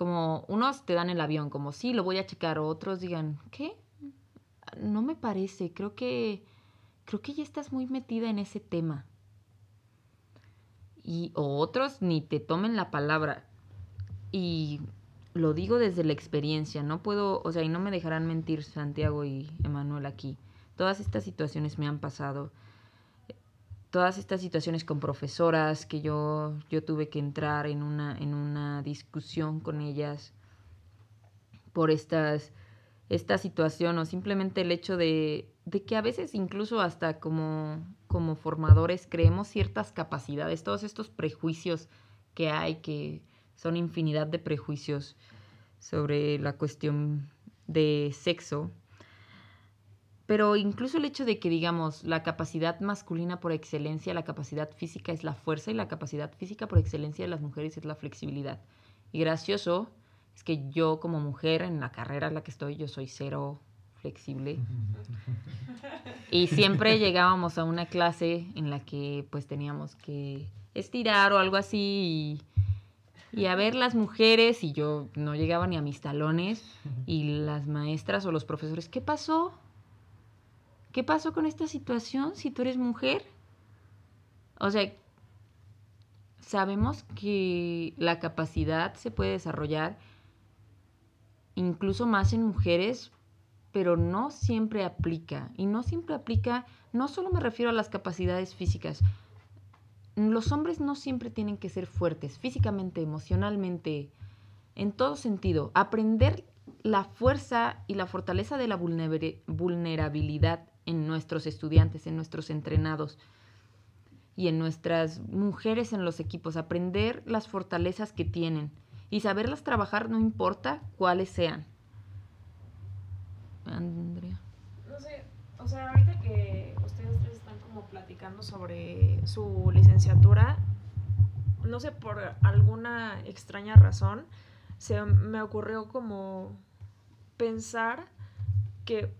[0.00, 3.76] como unos te dan el avión, como sí, lo voy a checar, otros digan, ¿qué?
[4.80, 6.42] No me parece, creo que
[7.04, 9.04] creo que ya estás muy metida en ese tema.
[11.02, 13.44] Y o otros ni te tomen la palabra.
[14.32, 14.80] Y
[15.34, 19.26] lo digo desde la experiencia, no puedo, o sea, y no me dejarán mentir Santiago
[19.26, 20.38] y Emanuel aquí.
[20.76, 22.52] Todas estas situaciones me han pasado
[23.90, 28.82] todas estas situaciones con profesoras que yo, yo tuve que entrar en una, en una
[28.82, 30.32] discusión con ellas
[31.72, 32.52] por estas,
[33.08, 38.36] esta situación o simplemente el hecho de, de que a veces incluso hasta como, como
[38.36, 41.88] formadores creemos ciertas capacidades, todos estos prejuicios
[42.34, 43.22] que hay, que
[43.56, 45.16] son infinidad de prejuicios
[45.80, 47.28] sobre la cuestión
[47.66, 48.70] de sexo,
[50.30, 55.10] pero incluso el hecho de que, digamos, la capacidad masculina por excelencia, la capacidad física
[55.10, 58.60] es la fuerza y la capacidad física por excelencia de las mujeres es la flexibilidad.
[59.10, 59.90] Y gracioso
[60.36, 63.58] es que yo como mujer en la carrera en la que estoy, yo soy cero
[63.96, 64.56] flexible.
[66.30, 71.56] Y siempre llegábamos a una clase en la que pues teníamos que estirar o algo
[71.56, 72.38] así
[73.32, 76.64] y, y, a ver las mujeres y yo no llegaba ni a mis talones
[77.04, 79.58] y las maestras o los profesores, ¿qué pasó?
[80.92, 83.22] ¿Qué pasó con esta situación si tú eres mujer?
[84.58, 84.92] O sea,
[86.40, 89.98] sabemos que la capacidad se puede desarrollar
[91.54, 93.12] incluso más en mujeres,
[93.70, 95.50] pero no siempre aplica.
[95.56, 99.02] Y no siempre aplica, no solo me refiero a las capacidades físicas.
[100.16, 104.10] Los hombres no siempre tienen que ser fuertes, físicamente, emocionalmente,
[104.74, 105.70] en todo sentido.
[105.74, 106.44] Aprender
[106.82, 113.18] la fuerza y la fortaleza de la vulnerabilidad en nuestros estudiantes, en nuestros entrenados
[114.36, 118.70] y en nuestras mujeres en los equipos, aprender las fortalezas que tienen
[119.10, 121.66] y saberlas trabajar no importa cuáles sean.
[123.66, 124.40] Andrea.
[124.88, 125.24] No sé,
[125.58, 130.58] o sea, ahorita que ustedes tres están como platicando sobre su licenciatura,
[131.64, 134.24] no sé, por alguna extraña razón,
[134.78, 136.56] se me ocurrió como
[137.36, 138.06] pensar
[138.84, 139.12] que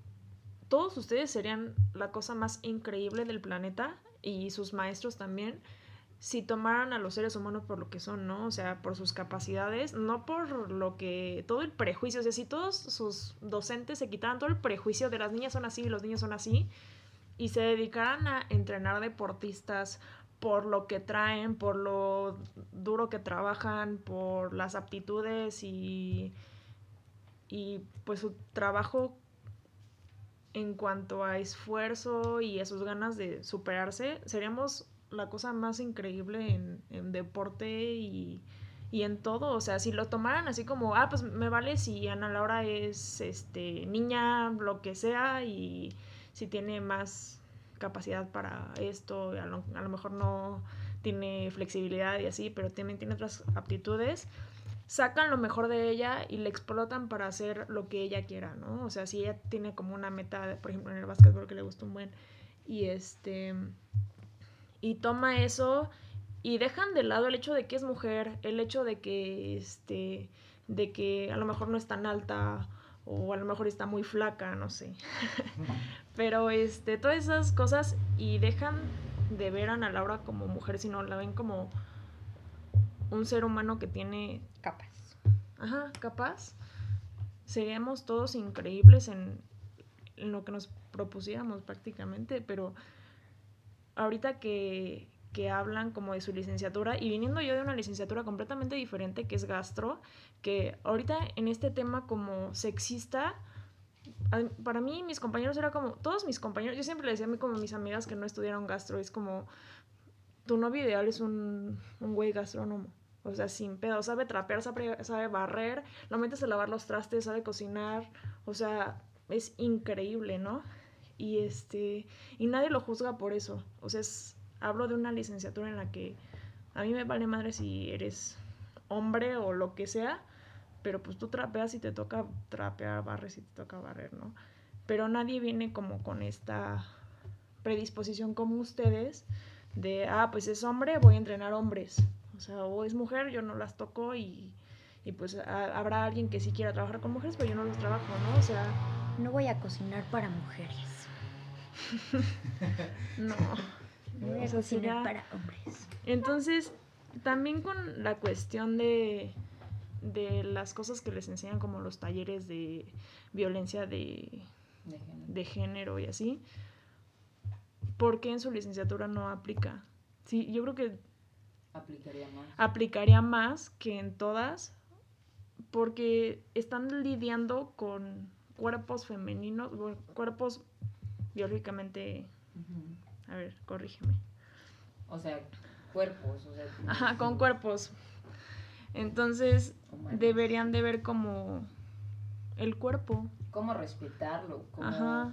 [0.71, 5.61] todos ustedes serían la cosa más increíble del planeta y sus maestros también.
[6.21, 8.45] si tomaran a los seres humanos por lo que son, ¿no?
[8.47, 12.45] O sea, por sus capacidades, no por lo que, todo el prejuicio, o sea, si
[12.45, 16.03] todos sus docentes se quitaran todo el prejuicio de las niñas son así y los
[16.03, 16.69] niños son así,
[17.39, 19.99] y se dedicaran a entrenar deportistas
[20.41, 22.39] por lo que traen, por lo
[22.73, 26.35] duro que trabajan, por las aptitudes y,
[27.49, 29.17] y pues su trabajo
[30.55, 36.51] en cuanto a esfuerzo y a sus ganas de superarse, seríamos la cosa más increíble
[36.51, 38.41] en, en deporte y,
[38.91, 39.53] y, en todo.
[39.53, 43.21] O sea, si lo tomaran así como, ah, pues me vale si Ana Laura es
[43.21, 45.95] este niña, lo que sea, y
[46.33, 47.41] si tiene más
[47.79, 50.63] capacidad para esto, a lo, a lo mejor no
[51.03, 54.29] tiene flexibilidad y así, pero también tiene otras aptitudes
[54.91, 58.85] sacan lo mejor de ella y le explotan para hacer lo que ella quiera, ¿no?
[58.85, 61.63] O sea, si ella tiene como una meta, por ejemplo, en el básquetbol que le
[61.63, 62.11] gusta un buen,
[62.67, 63.55] y este,
[64.81, 65.89] y toma eso
[66.43, 70.29] y dejan de lado el hecho de que es mujer, el hecho de que, este,
[70.67, 72.69] de que a lo mejor no es tan alta
[73.05, 74.97] o a lo mejor está muy flaca, no sé.
[76.17, 78.75] Pero, este, todas esas cosas y dejan
[79.39, 81.71] de ver a Ana Laura como mujer, sino la ven como
[83.13, 84.41] un ser humano que tiene.
[85.61, 86.55] Ajá, capaz.
[87.45, 89.41] Seríamos todos increíbles en,
[90.17, 92.75] en lo que nos propusiéramos prácticamente, pero
[93.95, 98.77] ahorita que, que hablan como de su licenciatura y viniendo yo de una licenciatura completamente
[98.77, 100.01] diferente que es gastro,
[100.43, 103.35] que ahorita en este tema como sexista,
[104.65, 107.37] para mí mis compañeros era como, todos mis compañeros, yo siempre le decía a mí
[107.37, 109.47] como mis amigas que no estudiaron gastro, es como,
[110.47, 112.87] tu novio ideal es un, un güey gastrónomo.
[113.23, 117.25] O sea, sin pedo, sabe trapear, sabe, sabe barrer, lo metes a lavar los trastes,
[117.25, 118.11] sabe cocinar,
[118.47, 120.63] o sea, es increíble, ¿no?
[121.19, 122.07] Y este,
[122.39, 123.63] y nadie lo juzga por eso.
[123.81, 126.17] O sea, es, hablo de una licenciatura en la que
[126.75, 128.39] a mí me vale madre si eres
[128.89, 130.23] hombre o lo que sea,
[130.83, 134.35] pero pues tú trapeas y te toca trapear, barres y te toca barrer, ¿no?
[134.87, 136.85] Pero nadie viene como con esta
[137.63, 139.25] predisposición como ustedes
[139.75, 142.03] de, ah, pues es hombre, voy a entrenar hombres.
[142.41, 144.51] O sea, o es mujer, yo no las toco y,
[145.05, 147.77] y pues a, habrá alguien que sí quiera trabajar con mujeres, pero yo no los
[147.77, 148.39] trabajo, ¿no?
[148.39, 148.73] O sea...
[149.19, 151.07] No voy a cocinar para mujeres.
[153.19, 153.37] no.
[154.21, 155.87] No voy a O sea, sí cocinar ya- para hombres.
[156.07, 156.73] Entonces,
[157.23, 159.35] también con la cuestión de,
[160.01, 162.87] de las cosas que les enseñan como los talleres de
[163.35, 164.43] violencia de,
[164.87, 165.27] de género.
[165.35, 166.41] de género y así,
[167.99, 169.85] ¿por qué en su licenciatura no aplica?
[170.25, 171.10] Sí, yo creo que
[171.73, 172.47] Aplicaría más.
[172.57, 174.75] aplicaría más que en todas
[175.71, 179.71] porque están lidiando con cuerpos femeninos,
[180.15, 180.61] cuerpos
[181.35, 182.27] biológicamente,
[183.29, 184.15] a ver, corrígeme.
[185.09, 185.41] O sea,
[185.93, 187.93] cuerpos, o sea, Ajá, con cuerpos.
[188.95, 190.19] Entonces, humanos.
[190.19, 191.65] deberían de ver como
[192.57, 193.27] el cuerpo.
[193.53, 195.33] cómo respetarlo, cómo, Ajá.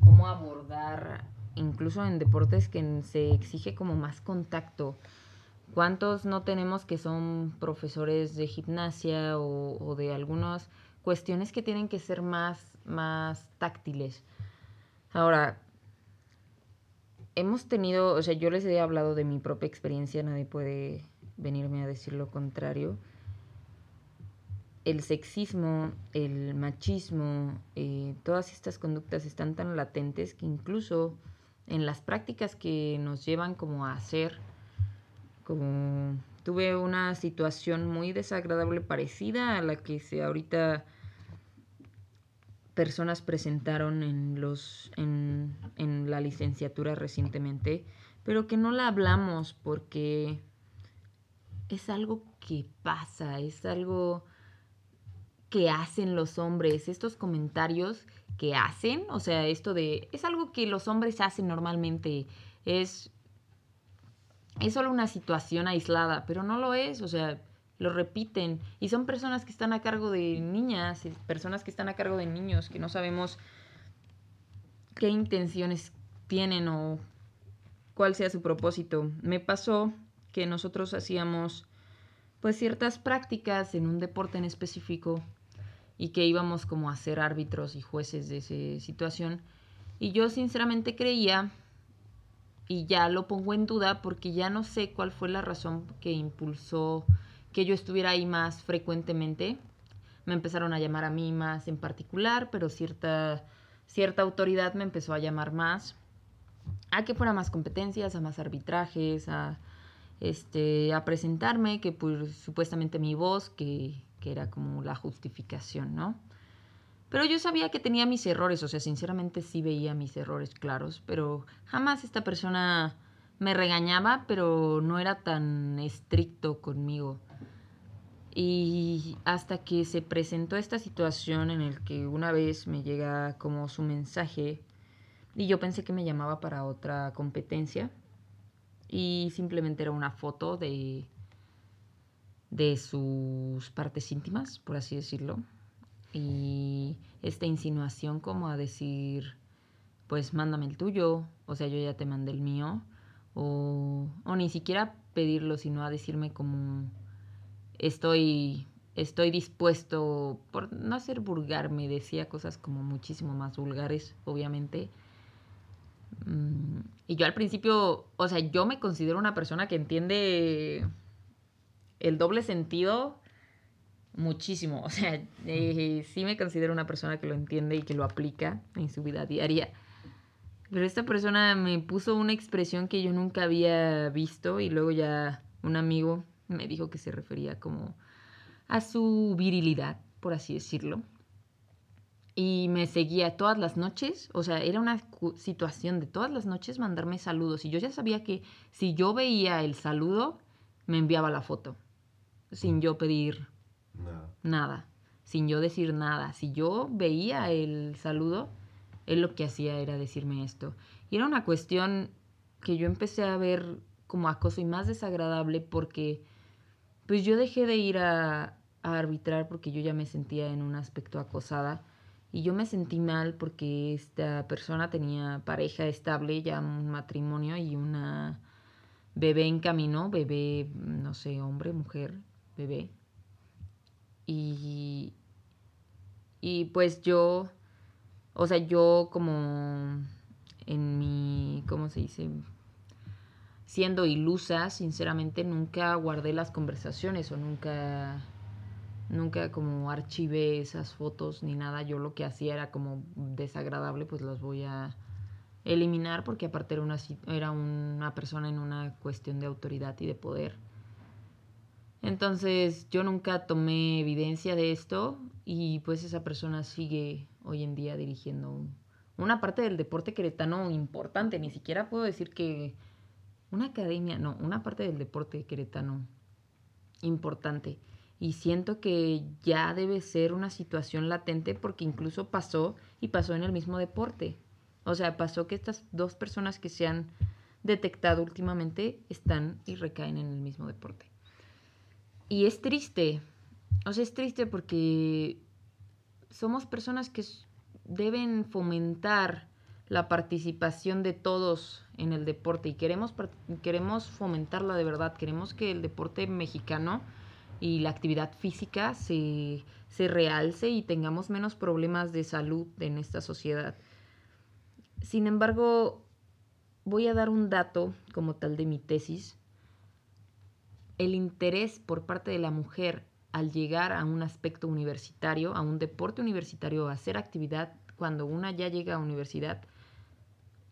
[0.00, 4.96] cómo abordar, incluso en deportes que se exige como más contacto.
[5.74, 10.68] ¿Cuántos no tenemos que son profesores de gimnasia o, de algunas
[11.02, 14.22] cuestiones que tienen que ser más, más táctiles?
[15.12, 15.58] Ahora,
[17.34, 21.82] hemos tenido, o sea, yo les he hablado de mi propia experiencia, nadie puede venirme
[21.82, 22.98] a decir lo contrario
[24.84, 31.16] el sexismo, el machismo, eh, todas estas conductas están tan latentes que incluso
[31.66, 34.40] en las prácticas que nos llevan como a hacer,
[36.42, 40.84] tuve una situación muy desagradable parecida a la que se ahorita
[42.74, 47.84] personas presentaron en los en, en la licenciatura recientemente,
[48.24, 50.40] pero que no la hablamos porque
[51.68, 54.24] es algo que pasa, es algo
[55.52, 58.06] que hacen los hombres, estos comentarios
[58.38, 62.26] que hacen, o sea, esto de, es algo que los hombres hacen normalmente,
[62.64, 63.10] es,
[64.60, 67.40] es solo una situación aislada, pero no lo es, o sea,
[67.78, 71.94] lo repiten, y son personas que están a cargo de niñas, personas que están a
[71.94, 73.38] cargo de niños, que no sabemos
[74.94, 75.92] qué intenciones
[76.28, 76.98] tienen o
[77.94, 79.10] cuál sea su propósito.
[79.20, 79.92] Me pasó
[80.32, 81.66] que nosotros hacíamos
[82.40, 85.22] pues ciertas prácticas en un deporte en específico
[85.98, 89.40] y que íbamos como a ser árbitros y jueces de esa situación.
[90.00, 91.50] Y yo sinceramente creía,
[92.68, 96.12] y ya lo pongo en duda porque ya no sé cuál fue la razón que
[96.12, 97.04] impulsó
[97.52, 99.58] que yo estuviera ahí más frecuentemente.
[100.24, 103.44] Me empezaron a llamar a mí más en particular, pero cierta,
[103.86, 105.96] cierta autoridad me empezó a llamar más
[106.90, 109.58] a que fuera más competencias, a más arbitrajes, a
[110.20, 116.14] este, a presentarme, que pues supuestamente mi voz, que, que era como la justificación, ¿no?
[117.12, 121.02] Pero yo sabía que tenía mis errores, o sea, sinceramente sí veía mis errores claros,
[121.04, 122.96] pero jamás esta persona
[123.38, 127.20] me regañaba, pero no era tan estricto conmigo.
[128.34, 133.68] Y hasta que se presentó esta situación en el que una vez me llega como
[133.68, 134.62] su mensaje
[135.34, 137.90] y yo pensé que me llamaba para otra competencia
[138.88, 141.06] y simplemente era una foto de
[142.48, 145.42] de sus partes íntimas, por así decirlo.
[146.12, 149.34] Y esta insinuación como a decir,
[150.06, 152.82] pues mándame el tuyo, o sea, yo ya te mandé el mío,
[153.34, 156.84] o, o ni siquiera pedirlo, sino a decirme como
[157.78, 164.90] estoy estoy dispuesto, por no ser vulgar, me decía cosas como muchísimo más vulgares, obviamente.
[166.26, 170.86] Mm, y yo al principio, o sea, yo me considero una persona que entiende
[172.00, 173.18] el doble sentido
[174.14, 174.82] muchísimo.
[174.84, 178.62] O sea, eh, sí me considero una persona que lo entiende y que lo aplica
[178.76, 179.70] en su vida diaria.
[180.70, 185.42] Pero esta persona me puso una expresión que yo nunca había visto y luego ya
[185.62, 187.94] un amigo me dijo que se refería como
[188.68, 191.02] a su virilidad, por así decirlo.
[192.34, 195.02] Y me seguía todas las noches, o sea, era una
[195.36, 197.66] situación de todas las noches mandarme saludos.
[197.66, 200.38] Y yo ya sabía que si yo veía el saludo,
[200.86, 201.76] me enviaba la foto
[202.52, 203.48] sin yo pedir
[204.42, 204.86] nada.
[205.24, 206.32] sin yo decir nada.
[206.32, 208.50] Si yo veía el saludo,
[209.06, 210.74] él lo que hacía era decirme esto.
[211.10, 212.10] Y era una cuestión
[212.60, 216.22] que yo empecé a ver como acoso y más desagradable porque
[217.06, 220.74] pues yo dejé de ir a, a arbitrar porque yo ya me sentía en un
[220.74, 221.82] aspecto acosada
[222.32, 227.76] y yo me sentí mal porque esta persona tenía pareja estable, ya un matrimonio y
[227.76, 228.40] una
[229.14, 232.18] bebé en camino, bebé, no sé, hombre, mujer,
[232.56, 232.90] bebé.
[234.26, 235.12] Y,
[236.40, 237.48] y pues yo,
[238.34, 240.00] o sea, yo como
[240.66, 242.28] en mi, ¿cómo se dice?
[243.64, 248.22] Siendo ilusa, sinceramente nunca guardé las conversaciones o nunca,
[249.08, 251.82] nunca como archivé esas fotos ni nada.
[251.82, 254.94] Yo lo que hacía era como desagradable, pues las voy a
[255.64, 256.98] eliminar porque aparte era una,
[257.28, 260.58] era una persona en una cuestión de autoridad y de poder.
[262.02, 267.96] Entonces yo nunca tomé evidencia de esto y pues esa persona sigue hoy en día
[267.96, 268.66] dirigiendo
[269.16, 271.38] una parte del deporte queretano importante.
[271.38, 272.74] Ni siquiera puedo decir que
[273.52, 276.04] una academia, no, una parte del deporte queretano
[277.02, 277.78] importante.
[278.18, 283.44] Y siento que ya debe ser una situación latente porque incluso pasó y pasó en
[283.44, 284.38] el mismo deporte.
[284.84, 287.10] O sea, pasó que estas dos personas que se han
[287.62, 291.11] detectado últimamente están y recaen en el mismo deporte.
[292.32, 293.20] Y es triste,
[293.84, 295.36] o sea, es triste porque
[296.30, 297.22] somos personas que
[297.84, 299.50] deben fomentar
[299.88, 303.12] la participación de todos en el deporte y queremos,
[303.60, 307.02] queremos fomentarla de verdad, queremos que el deporte mexicano
[307.60, 313.20] y la actividad física se, se realce y tengamos menos problemas de salud en esta
[313.20, 313.76] sociedad.
[315.02, 316.02] Sin embargo,
[316.86, 319.36] voy a dar un dato como tal de mi tesis
[321.04, 325.78] el interés por parte de la mujer al llegar a un aspecto universitario, a un
[325.78, 329.62] deporte universitario, a hacer actividad, cuando una ya llega a universidad,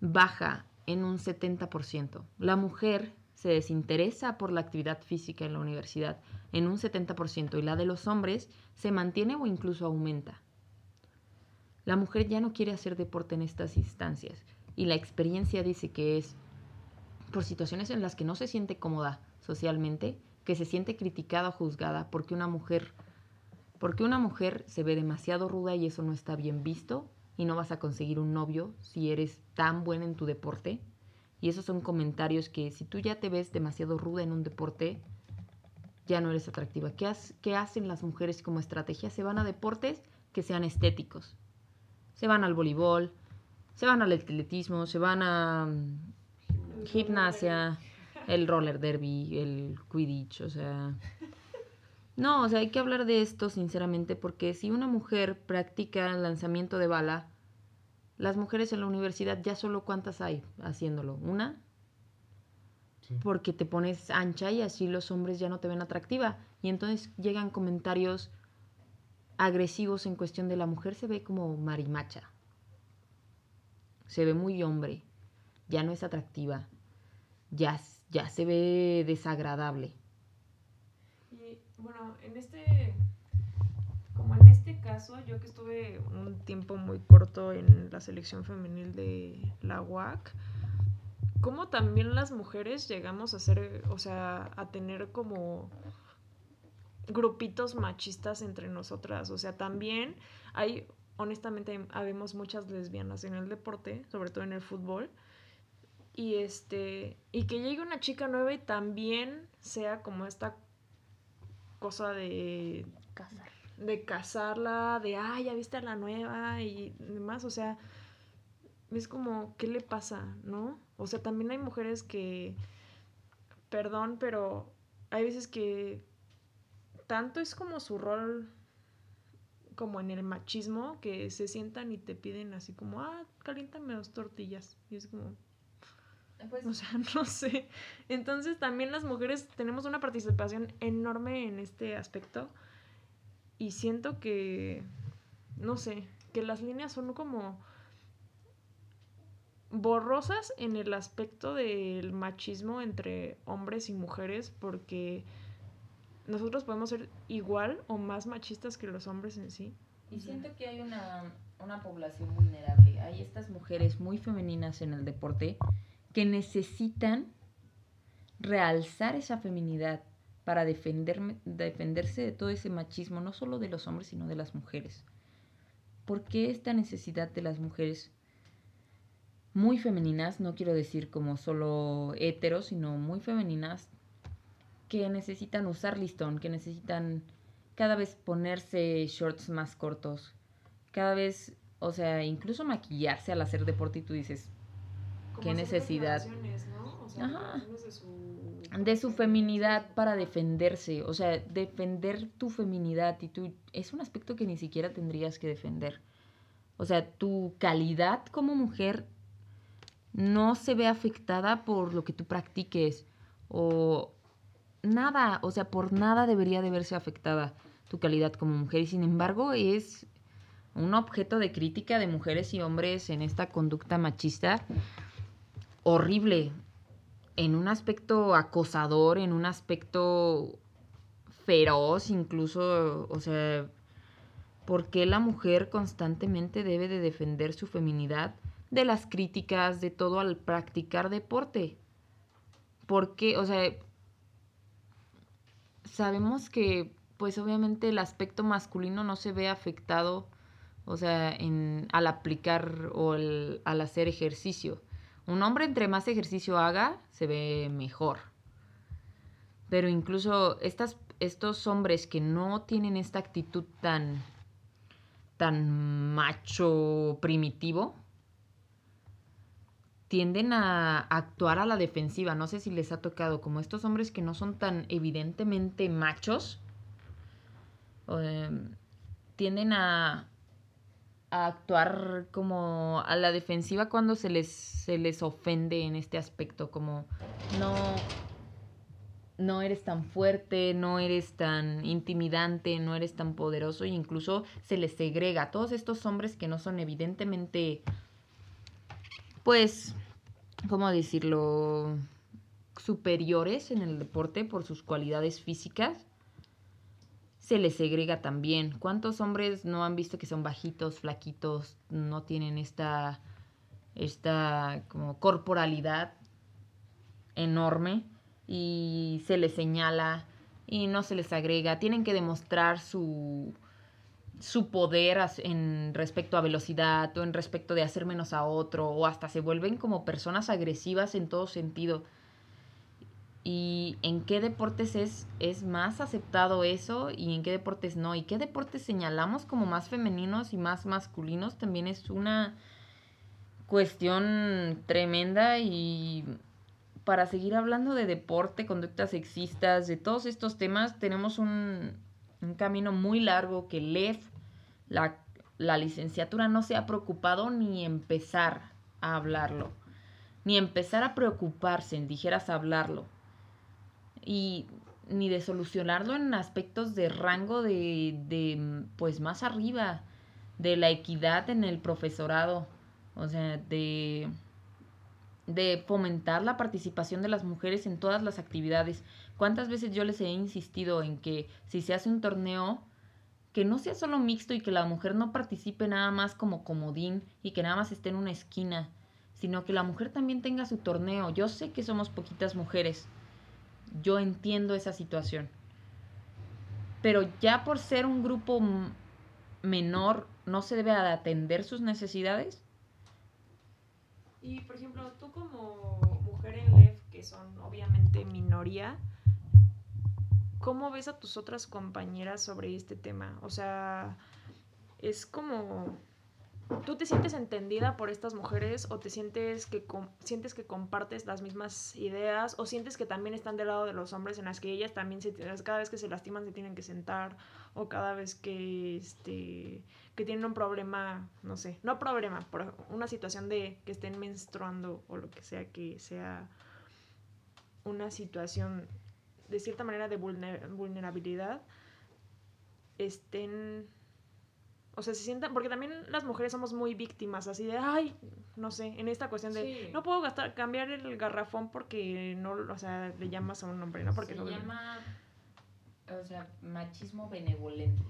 [0.01, 2.23] baja en un 70%.
[2.39, 6.19] La mujer se desinteresa por la actividad física en la universidad
[6.53, 10.43] en un 70% y la de los hombres se mantiene o incluso aumenta.
[11.85, 14.45] La mujer ya no quiere hacer deporte en estas instancias
[14.77, 16.35] y la experiencia dice que es
[17.33, 21.53] por situaciones en las que no se siente cómoda socialmente que se siente criticada o
[21.53, 22.93] juzgada porque una mujer
[23.79, 27.57] porque una mujer se ve demasiado ruda y eso no está bien visto y no
[27.57, 30.79] vas a conseguir un novio si eres tan buena en tu deporte.
[31.41, 35.01] Y esos son comentarios que si tú ya te ves demasiado ruda en un deporte,
[36.07, 36.91] ya no eres atractiva.
[36.91, 37.11] ¿Qué,
[37.41, 39.09] ¿Qué, hacen las mujeres como estrategia?
[39.09, 40.03] Se van a deportes
[40.35, 41.35] que sean estéticos.
[42.13, 43.11] Se van al voleibol,
[43.77, 47.79] se van al atletismo, se van a mm, gimnasia,
[48.35, 50.97] el roller derby, el quidditch, o sea...
[52.17, 56.77] No, o sea, hay que hablar de esto sinceramente porque si una mujer practica lanzamiento
[56.77, 57.29] de bala,
[58.19, 61.59] las mujeres en la universidad ya solo cuántas hay haciéndolo, una,
[63.23, 66.39] porque te pones ancha y así los hombres ya no te ven atractiva.
[66.61, 68.31] Y entonces llegan comentarios
[69.39, 72.31] agresivos en cuestión de la mujer se ve como marimacha,
[74.07, 75.03] se ve muy hombre,
[75.69, 76.69] ya no es atractiva,
[77.51, 79.93] ya ya se ve desagradable.
[81.31, 82.95] Y bueno, en este,
[84.17, 88.95] como en este caso, yo que estuve un tiempo muy corto en la selección femenil
[88.95, 90.33] de la UAC,
[91.41, 95.71] como también las mujeres llegamos a ser, o sea, a tener como
[97.09, 99.31] grupitos machistas entre nosotras.
[99.31, 100.17] O sea, también
[100.53, 100.87] hay,
[101.17, 105.11] honestamente, habemos muchas lesbianas en el deporte, sobre todo en el fútbol.
[106.21, 110.55] Y este, y que llegue una chica nueva y también sea como esta
[111.79, 113.49] cosa de Casar.
[113.79, 117.79] de casarla, de ah, ya viste a la nueva y demás, o sea,
[118.91, 120.37] es como, ¿qué le pasa?
[120.45, 120.79] ¿No?
[120.99, 122.55] O sea, también hay mujeres que,
[123.71, 124.71] perdón, pero
[125.09, 126.05] hay veces que
[127.07, 128.53] tanto es como su rol
[129.75, 134.13] como en el machismo que se sientan y te piden así como, ah, caliéntame dos
[134.13, 134.77] tortillas.
[134.91, 135.35] Y es como,
[136.49, 137.69] Pues, o sea, no sé.
[138.09, 142.49] Entonces también las mujeres tenemos una participación enorme en este aspecto.
[143.59, 144.83] Y siento que,
[145.59, 147.59] no sé, que las líneas son como
[149.71, 155.25] borrosas en el aspecto del machismo entre hombres y mujeres porque
[156.27, 159.75] nosotros podemos ser igual o más machistas que los hombres en sí.
[160.11, 161.33] Y siento que hay una,
[161.63, 163.01] una población vulnerable.
[163.01, 165.57] Hay estas mujeres muy femeninas en el deporte
[166.13, 167.33] que necesitan
[168.39, 170.03] realzar esa feminidad
[170.45, 174.55] para defenderme- defenderse de todo ese machismo, no solo de los hombres, sino de las
[174.55, 175.05] mujeres.
[176.07, 178.11] ¿Por qué esta necesidad de las mujeres
[179.53, 183.89] muy femeninas, no quiero decir como solo heteros, sino muy femeninas,
[184.89, 187.23] que necesitan usar listón, que necesitan
[187.75, 190.35] cada vez ponerse shorts más cortos,
[190.91, 194.51] cada vez, o sea, incluso maquillarse al hacer deporte y tú dices,
[195.33, 196.23] Como ¿Qué necesidad?
[196.23, 197.05] declaraciones, ¿no?
[197.05, 197.39] O sea, Ajá.
[197.39, 203.55] declaraciones de su, de su feminidad para defenderse, o sea, defender tu feminidad y tu
[203.73, 206.01] es un aspecto que ni siquiera tendrías que defender.
[206.77, 209.07] O sea, tu calidad como mujer
[210.13, 213.07] no se ve afectada por lo que tú practiques
[213.49, 214.13] o
[214.83, 217.55] nada, o sea, por nada debería de verse afectada
[217.89, 220.07] tu calidad como mujer y sin embargo es
[220.75, 224.65] un objeto de crítica de mujeres y hombres en esta conducta machista
[225.83, 226.53] horrible
[227.37, 230.59] en un aspecto acosador, en un aspecto
[231.47, 233.67] feroz, incluso, o sea,
[234.67, 238.35] ¿por qué la mujer constantemente debe de defender su feminidad
[238.71, 241.77] de las críticas, de todo al practicar deporte?
[242.87, 243.73] Porque, o sea,
[245.85, 250.29] sabemos que, pues obviamente el aspecto masculino no se ve afectado,
[250.85, 254.81] o sea, en, al aplicar o al hacer ejercicio.
[255.27, 258.19] Un hombre entre más ejercicio haga, se ve mejor.
[259.69, 264.23] Pero incluso estas, estos hombres que no tienen esta actitud tan,
[265.37, 267.95] tan macho primitivo,
[270.09, 272.35] tienden a actuar a la defensiva.
[272.35, 276.59] No sé si les ha tocado, como estos hombres que no son tan evidentemente machos,
[278.09, 278.75] em,
[279.37, 280.29] tienden a,
[281.31, 286.71] a actuar como a la defensiva cuando se les, se les ofende en este aspecto,
[286.71, 287.07] como
[287.59, 287.73] no,
[289.39, 294.77] no eres tan fuerte, no eres tan intimidante, no eres tan poderoso, e incluso se
[294.77, 297.83] les segrega a todos estos hombres que no son evidentemente,
[299.45, 299.95] pues,
[300.69, 301.97] ¿cómo decirlo?
[302.81, 306.07] superiores en el deporte por sus cualidades físicas
[307.41, 308.77] se les segrega también.
[308.79, 313.21] ¿Cuántos hombres no han visto que son bajitos, flaquitos, no tienen esta,
[313.95, 316.13] esta como corporalidad
[317.35, 318.05] enorme
[318.47, 320.27] y se les señala
[320.67, 321.79] y no se les agrega?
[321.79, 323.55] Tienen que demostrar su,
[324.39, 329.07] su poder en respecto a velocidad o en respecto de hacer menos a otro o
[329.07, 332.05] hasta se vuelven como personas agresivas en todo sentido.
[333.43, 338.15] ¿Y en qué deportes es, es más aceptado eso y en qué deportes no?
[338.15, 341.57] ¿Y qué deportes señalamos como más femeninos y más masculinos?
[341.57, 342.55] También es una
[343.67, 346.27] cuestión tremenda y
[347.05, 351.93] para seguir hablando de deporte, conductas sexistas, de todos estos temas, tenemos un,
[352.43, 354.23] un camino muy largo que LEF,
[354.91, 355.17] la,
[355.57, 358.61] la licenciatura, no se ha preocupado ni empezar
[359.01, 359.73] a hablarlo,
[360.45, 363.07] ni empezar a preocuparse, en dijeras hablarlo
[364.25, 364.67] y
[365.09, 370.03] ni de solucionarlo en aspectos de rango de, de, pues más arriba,
[370.59, 372.67] de la equidad en el profesorado,
[373.17, 374.29] o sea, de,
[375.47, 379.03] de fomentar la participación de las mujeres en todas las actividades.
[379.37, 382.83] ¿Cuántas veces yo les he insistido en que si se hace un torneo,
[383.53, 387.23] que no sea solo mixto y que la mujer no participe nada más como comodín
[387.43, 388.89] y que nada más esté en una esquina,
[389.35, 391.31] sino que la mujer también tenga su torneo.
[391.31, 393.09] Yo sé que somos poquitas mujeres,
[394.03, 395.49] yo entiendo esa situación,
[397.03, 398.61] pero ya por ser un grupo
[399.63, 402.63] menor, ¿no se debe atender sus necesidades?
[404.43, 408.97] Y por ejemplo, tú como mujer en LEF, que son obviamente minoría,
[410.59, 413.39] ¿cómo ves a tus otras compañeras sobre este tema?
[413.43, 414.17] O sea,
[414.99, 415.99] es como
[416.87, 419.85] ¿Tú te sientes entendida por estas mujeres o te sientes que,
[420.23, 424.13] sientes que compartes las mismas ideas o sientes que también están del lado de los
[424.13, 425.33] hombres en las que ellas también se,
[425.65, 427.37] cada vez que se lastiman se tienen que sentar
[427.75, 429.83] o cada vez que, este,
[430.15, 435.03] que tienen un problema, no sé, no problema, por una situación de que estén menstruando
[435.09, 436.49] o lo que sea que sea
[437.85, 438.87] una situación
[439.49, 441.63] de cierta manera de vulnerabilidad,
[442.99, 443.89] estén
[444.97, 448.15] o sea, se sientan, porque también las mujeres somos muy víctimas, así de, ay,
[448.57, 452.79] no sé, en esta cuestión de, no puedo gastar, cambiar el garrafón porque no, o
[452.79, 454.15] sea, le llamas a un hombre, ¿no?
[454.15, 454.99] Porque se llama,
[456.21, 458.03] o sea, machismo benevolente.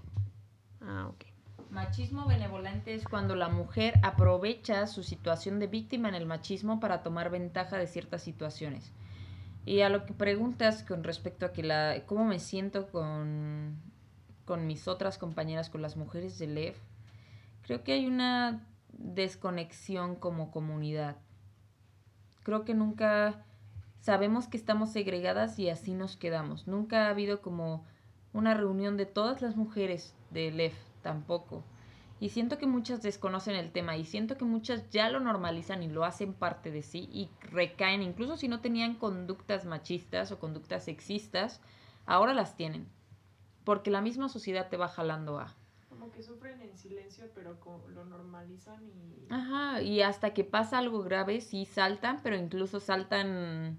[0.80, 1.24] Ah, ok.
[1.70, 7.02] Machismo benevolente es cuando la mujer aprovecha su situación de víctima en el machismo para
[7.02, 8.92] tomar ventaja de ciertas situaciones.
[9.66, 13.89] Y a lo que preguntas con respecto a que la, cómo me siento con
[14.50, 16.76] con mis otras compañeras, con las mujeres de LEF,
[17.62, 21.18] creo que hay una desconexión como comunidad.
[22.42, 23.44] Creo que nunca
[24.00, 26.66] sabemos que estamos segregadas y así nos quedamos.
[26.66, 27.84] Nunca ha habido como
[28.32, 31.62] una reunión de todas las mujeres de LEF, tampoco.
[32.18, 35.88] Y siento que muchas desconocen el tema y siento que muchas ya lo normalizan y
[35.88, 40.86] lo hacen parte de sí y recaen, incluso si no tenían conductas machistas o conductas
[40.86, 41.60] sexistas,
[42.04, 42.88] ahora las tienen
[43.64, 45.54] porque la misma sociedad te va jalando a...
[45.88, 47.58] Como que sufren en silencio, pero
[47.92, 49.26] lo normalizan y...
[49.30, 53.78] Ajá, y hasta que pasa algo grave, sí saltan, pero incluso saltan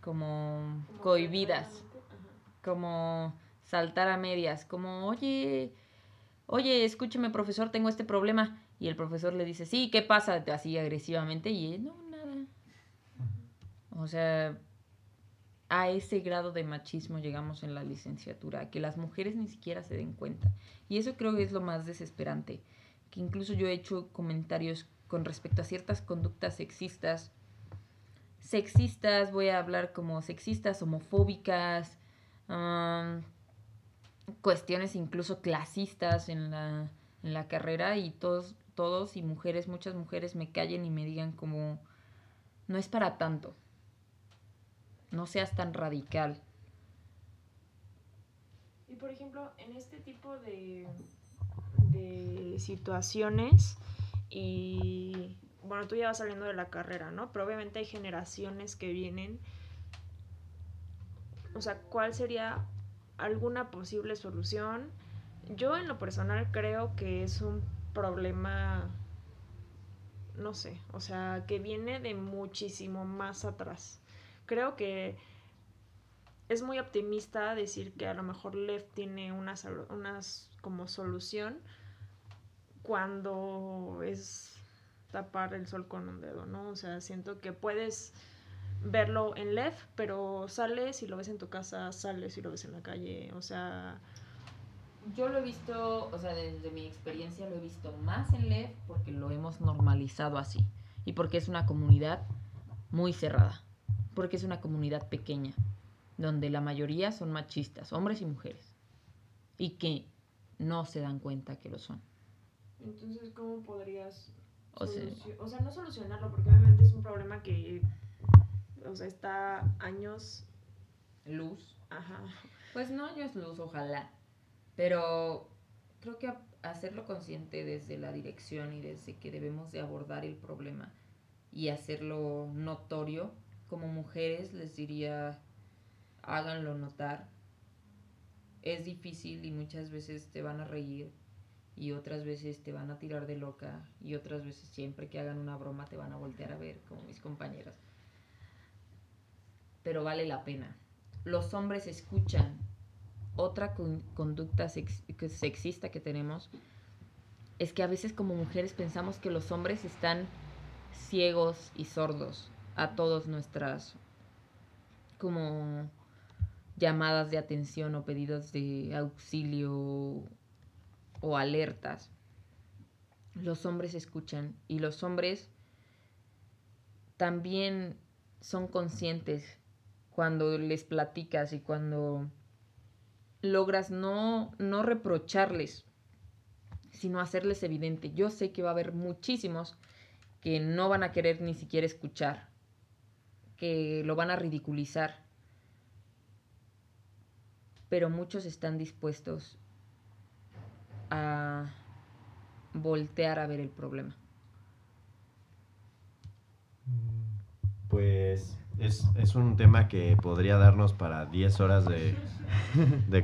[0.00, 1.84] como, cohibidas,
[2.62, 5.74] como saltar a medias, como, oye,
[6.46, 8.62] oye, escúcheme profesor, tengo este problema.
[8.78, 10.42] Y el profesor le dice, sí, ¿qué pasa?
[10.52, 12.46] Así agresivamente, y no, nada.
[13.90, 14.58] O sea,
[15.70, 19.96] a ese grado de machismo llegamos en la licenciatura, que las mujeres ni siquiera se
[19.96, 20.52] den cuenta.
[20.88, 22.60] Y eso creo que es lo más desesperante,
[23.10, 27.30] que incluso yo he hecho comentarios con respecto a ciertas conductas sexistas.
[28.40, 31.96] Sexistas, voy a hablar como sexistas, homofóbicas,
[34.42, 36.90] cuestiones incluso clasistas en la,
[37.22, 41.30] en la carrera y todos, todos y mujeres, muchas mujeres me callen y me digan
[41.30, 41.78] como,
[42.66, 43.54] no es para tanto
[45.10, 46.40] no seas tan radical.
[48.88, 50.86] Y por ejemplo, en este tipo de,
[51.90, 53.76] de situaciones,
[54.28, 57.32] y bueno, tú ya vas saliendo de la carrera, ¿no?
[57.32, 59.38] Pero obviamente hay generaciones que vienen.
[61.54, 62.64] O sea, ¿cuál sería
[63.18, 64.90] alguna posible solución?
[65.48, 68.88] Yo en lo personal creo que es un problema,
[70.36, 73.99] no sé, o sea, que viene de muchísimo más atrás
[74.50, 75.16] creo que
[76.48, 81.58] es muy optimista decir que a lo mejor Lev tiene unas, unas como solución
[82.82, 84.56] cuando es
[85.12, 86.68] tapar el sol con un dedo, ¿no?
[86.68, 88.12] O sea, siento que puedes
[88.82, 92.64] verlo en Lev, pero sales si lo ves en tu casa, sales si lo ves
[92.64, 94.00] en la calle, o sea...
[95.14, 98.70] Yo lo he visto, o sea, desde mi experiencia lo he visto más en Lev
[98.88, 100.64] porque lo hemos normalizado así
[101.04, 102.26] y porque es una comunidad
[102.90, 103.62] muy cerrada
[104.20, 105.54] porque es una comunidad pequeña,
[106.18, 108.70] donde la mayoría son machistas, hombres y mujeres,
[109.56, 110.04] y que
[110.58, 112.02] no se dan cuenta que lo son.
[112.84, 114.30] Entonces, ¿cómo podrías...
[114.74, 115.02] O sea,
[115.38, 117.80] o sea, no solucionarlo, porque obviamente es un problema que,
[118.84, 120.44] o sea, está años...
[121.24, 121.78] Luz.
[121.88, 122.22] Ajá.
[122.74, 124.10] Pues no años luz, ojalá.
[124.76, 125.48] Pero
[126.00, 126.30] creo que
[126.60, 130.92] hacerlo consciente desde la dirección y desde que debemos de abordar el problema
[131.52, 133.32] y hacerlo notorio
[133.70, 135.38] como mujeres les diría,
[136.22, 137.28] háganlo notar.
[138.62, 141.12] Es difícil y muchas veces te van a reír
[141.76, 145.38] y otras veces te van a tirar de loca y otras veces siempre que hagan
[145.38, 147.76] una broma te van a voltear a ver como mis compañeras.
[149.84, 150.76] Pero vale la pena.
[151.24, 152.58] Los hombres escuchan.
[153.36, 153.74] Otra
[154.14, 156.50] conducta sexista que tenemos
[157.58, 160.26] es que a veces como mujeres pensamos que los hombres están
[160.92, 162.50] ciegos y sordos
[162.80, 163.94] a todas nuestras
[165.18, 165.90] como
[166.76, 170.24] llamadas de atención o pedidos de auxilio
[171.20, 172.10] o alertas.
[173.34, 175.50] Los hombres escuchan y los hombres
[177.18, 177.98] también
[178.40, 179.58] son conscientes
[180.10, 182.30] cuando les platicas y cuando
[183.42, 185.84] logras no, no reprocharles,
[186.92, 188.10] sino hacerles evidente.
[188.12, 189.76] Yo sé que va a haber muchísimos
[190.40, 192.49] que no van a querer ni siquiera escuchar,
[193.60, 195.22] que lo van a ridiculizar,
[197.90, 199.58] pero muchos están dispuestos
[201.10, 201.70] a
[202.72, 204.16] voltear a ver el problema.
[207.88, 212.16] Pues es, un tema que podría darnos para 10 horas de,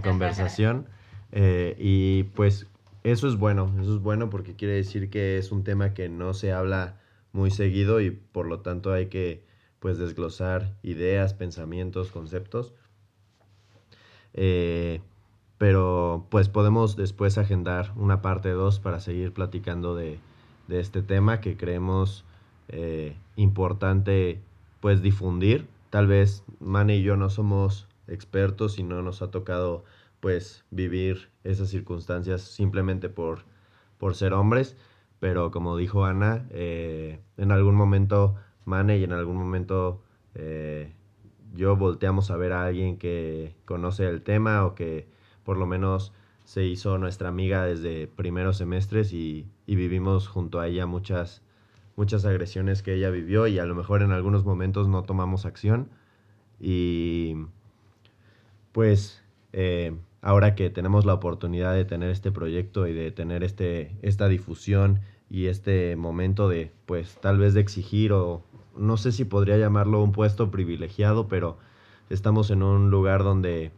[0.02, 0.86] conversación.
[1.32, 2.66] Eh, y pues
[3.04, 6.34] eso es bueno, eso es bueno porque quiere decir que es un tema que no
[6.34, 7.00] se habla
[7.32, 9.45] muy seguido y por lo tanto hay que
[9.80, 12.74] pues desglosar ideas, pensamientos, conceptos.
[14.34, 15.00] Eh,
[15.58, 20.18] pero pues podemos después agendar una parte 2 para seguir platicando de,
[20.68, 22.24] este tema que creemos
[22.68, 24.40] eh, importante
[24.80, 25.66] pues difundir.
[25.90, 29.84] Tal vez Mane y yo no somos expertos y no nos ha tocado
[30.20, 33.44] pues vivir esas circunstancias simplemente por,
[33.98, 34.76] por ser hombres,
[35.20, 38.34] pero como dijo Ana, eh, en algún momento
[38.66, 40.02] Mane y en algún momento
[40.34, 40.92] eh,
[41.54, 45.08] yo volteamos a ver a alguien que conoce el tema o que
[45.44, 46.12] por lo menos
[46.44, 51.42] se hizo nuestra amiga desde primeros semestres y, y vivimos junto a ella muchas
[51.96, 55.88] muchas agresiones que ella vivió y a lo mejor en algunos momentos no tomamos acción.
[56.60, 57.36] Y
[58.72, 59.22] pues
[59.52, 64.28] eh, ahora que tenemos la oportunidad de tener este proyecto y de tener este, esta
[64.28, 68.42] difusión y este momento de pues tal vez de exigir o
[68.78, 71.58] no sé si podría llamarlo un puesto privilegiado, pero
[72.10, 73.72] estamos en un lugar donde